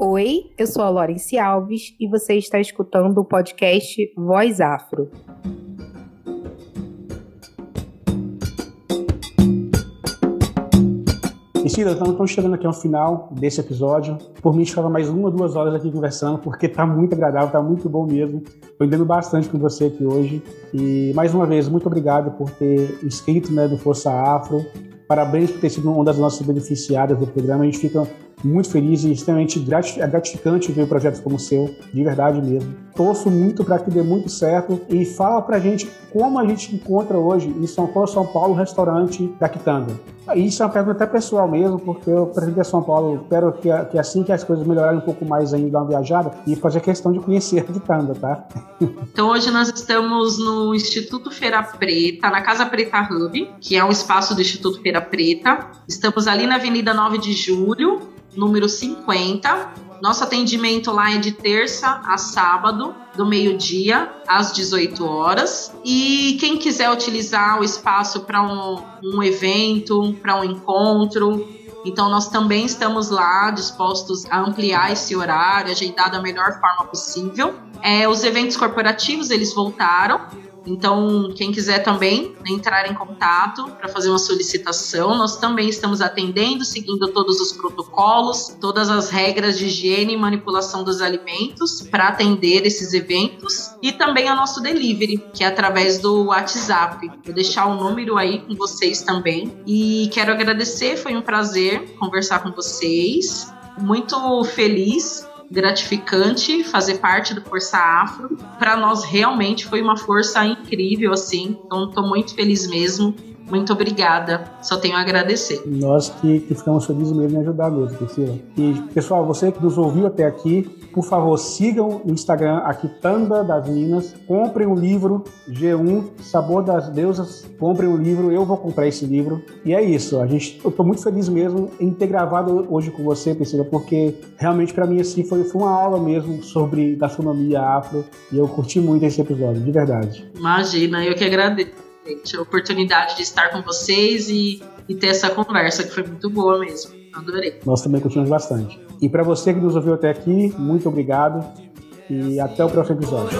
[0.00, 5.10] Oi, eu sou a Lorence Alves e você está escutando o podcast Voz Afro.
[11.78, 14.18] E Cida, estamos chegando aqui ao final desse episódio.
[14.42, 17.88] Por mim, ficava mais uma, duas horas aqui conversando, porque tá muito agradável, tá muito
[17.88, 18.40] bom mesmo.
[18.76, 20.42] Tô entendendo bastante com você aqui hoje.
[20.74, 24.66] E mais uma vez, muito obrigado por ter inscrito né, do Força Afro.
[25.06, 27.62] Parabéns por ter sido uma das nossas beneficiadas do programa.
[27.62, 28.08] A gente fica
[28.44, 32.74] muito feliz e extremamente gratificante ver projetos como o seu, de verdade mesmo.
[32.94, 36.74] Torço muito para que dê muito certo e fala para a gente como a gente
[36.74, 39.94] encontra hoje em São Paulo, São Paulo, restaurante da Quitanda.
[40.34, 43.98] Isso é uma pergunta até pessoal mesmo, porque eu pretendo São Paulo, espero que, que
[43.98, 47.12] assim que as coisas melhorarem um pouco mais ainda, dar uma viajada e fazer questão
[47.12, 48.46] de conhecer a Quitanda, tá?
[49.10, 53.90] Então hoje nós estamos no Instituto Feira Preta, na Casa Preta Hub, que é um
[53.90, 55.70] espaço do Instituto Feira Preta.
[55.88, 58.00] Estamos ali na Avenida 9 de Julho,
[58.36, 59.88] número 50.
[60.00, 65.74] Nosso atendimento lá é de terça a sábado, do meio-dia às 18 horas.
[65.84, 72.28] E quem quiser utilizar o espaço para um, um evento, para um encontro, então, nós
[72.28, 77.54] também estamos lá dispostos a ampliar esse horário, agendar da melhor forma possível.
[77.80, 80.26] É, os eventos corporativos, eles voltaram,
[80.66, 86.64] então, quem quiser também entrar em contato para fazer uma solicitação, nós também estamos atendendo,
[86.64, 92.66] seguindo todos os protocolos, todas as regras de higiene e manipulação dos alimentos para atender
[92.66, 97.10] esses eventos e também o nosso delivery, que é através do WhatsApp.
[97.24, 99.62] Vou deixar o número aí com vocês também.
[99.66, 103.52] E quero agradecer, foi um prazer conversar com vocês.
[103.78, 108.36] Muito feliz gratificante fazer parte do Força Afro.
[108.58, 111.58] Para nós realmente foi uma força incrível assim.
[111.64, 113.14] Então estou muito feliz mesmo.
[113.50, 114.44] Muito obrigada.
[114.62, 115.62] Só tenho a agradecer.
[115.66, 118.34] Nós que, que ficamos felizes mesmo em ajudar mesmo, Priscila.
[118.56, 123.44] E, pessoal, você que nos ouviu até aqui, por favor, sigam o Instagram aqui Tanda
[123.44, 128.86] das Minas, comprem o livro G1 Sabor das Deusas, comprem o livro, eu vou comprar
[128.86, 129.42] esse livro.
[129.64, 133.02] E é isso, a gente, eu tô muito feliz mesmo em ter gravado hoje com
[133.02, 138.04] você, Priscila, porque realmente para mim assim foi, foi uma aula mesmo sobre gastronomia afro
[138.32, 140.28] e eu curti muito esse episódio, de verdade.
[140.36, 145.30] Imagina, eu que agradeço gente, a oportunidade de estar com vocês e, e ter essa
[145.30, 146.92] conversa que foi muito boa mesmo.
[147.12, 147.60] Adorei.
[147.64, 148.80] Nós também curtimos bastante.
[149.00, 151.44] E para você que nos ouviu até aqui, muito obrigado
[152.08, 153.38] e até o próximo episódio.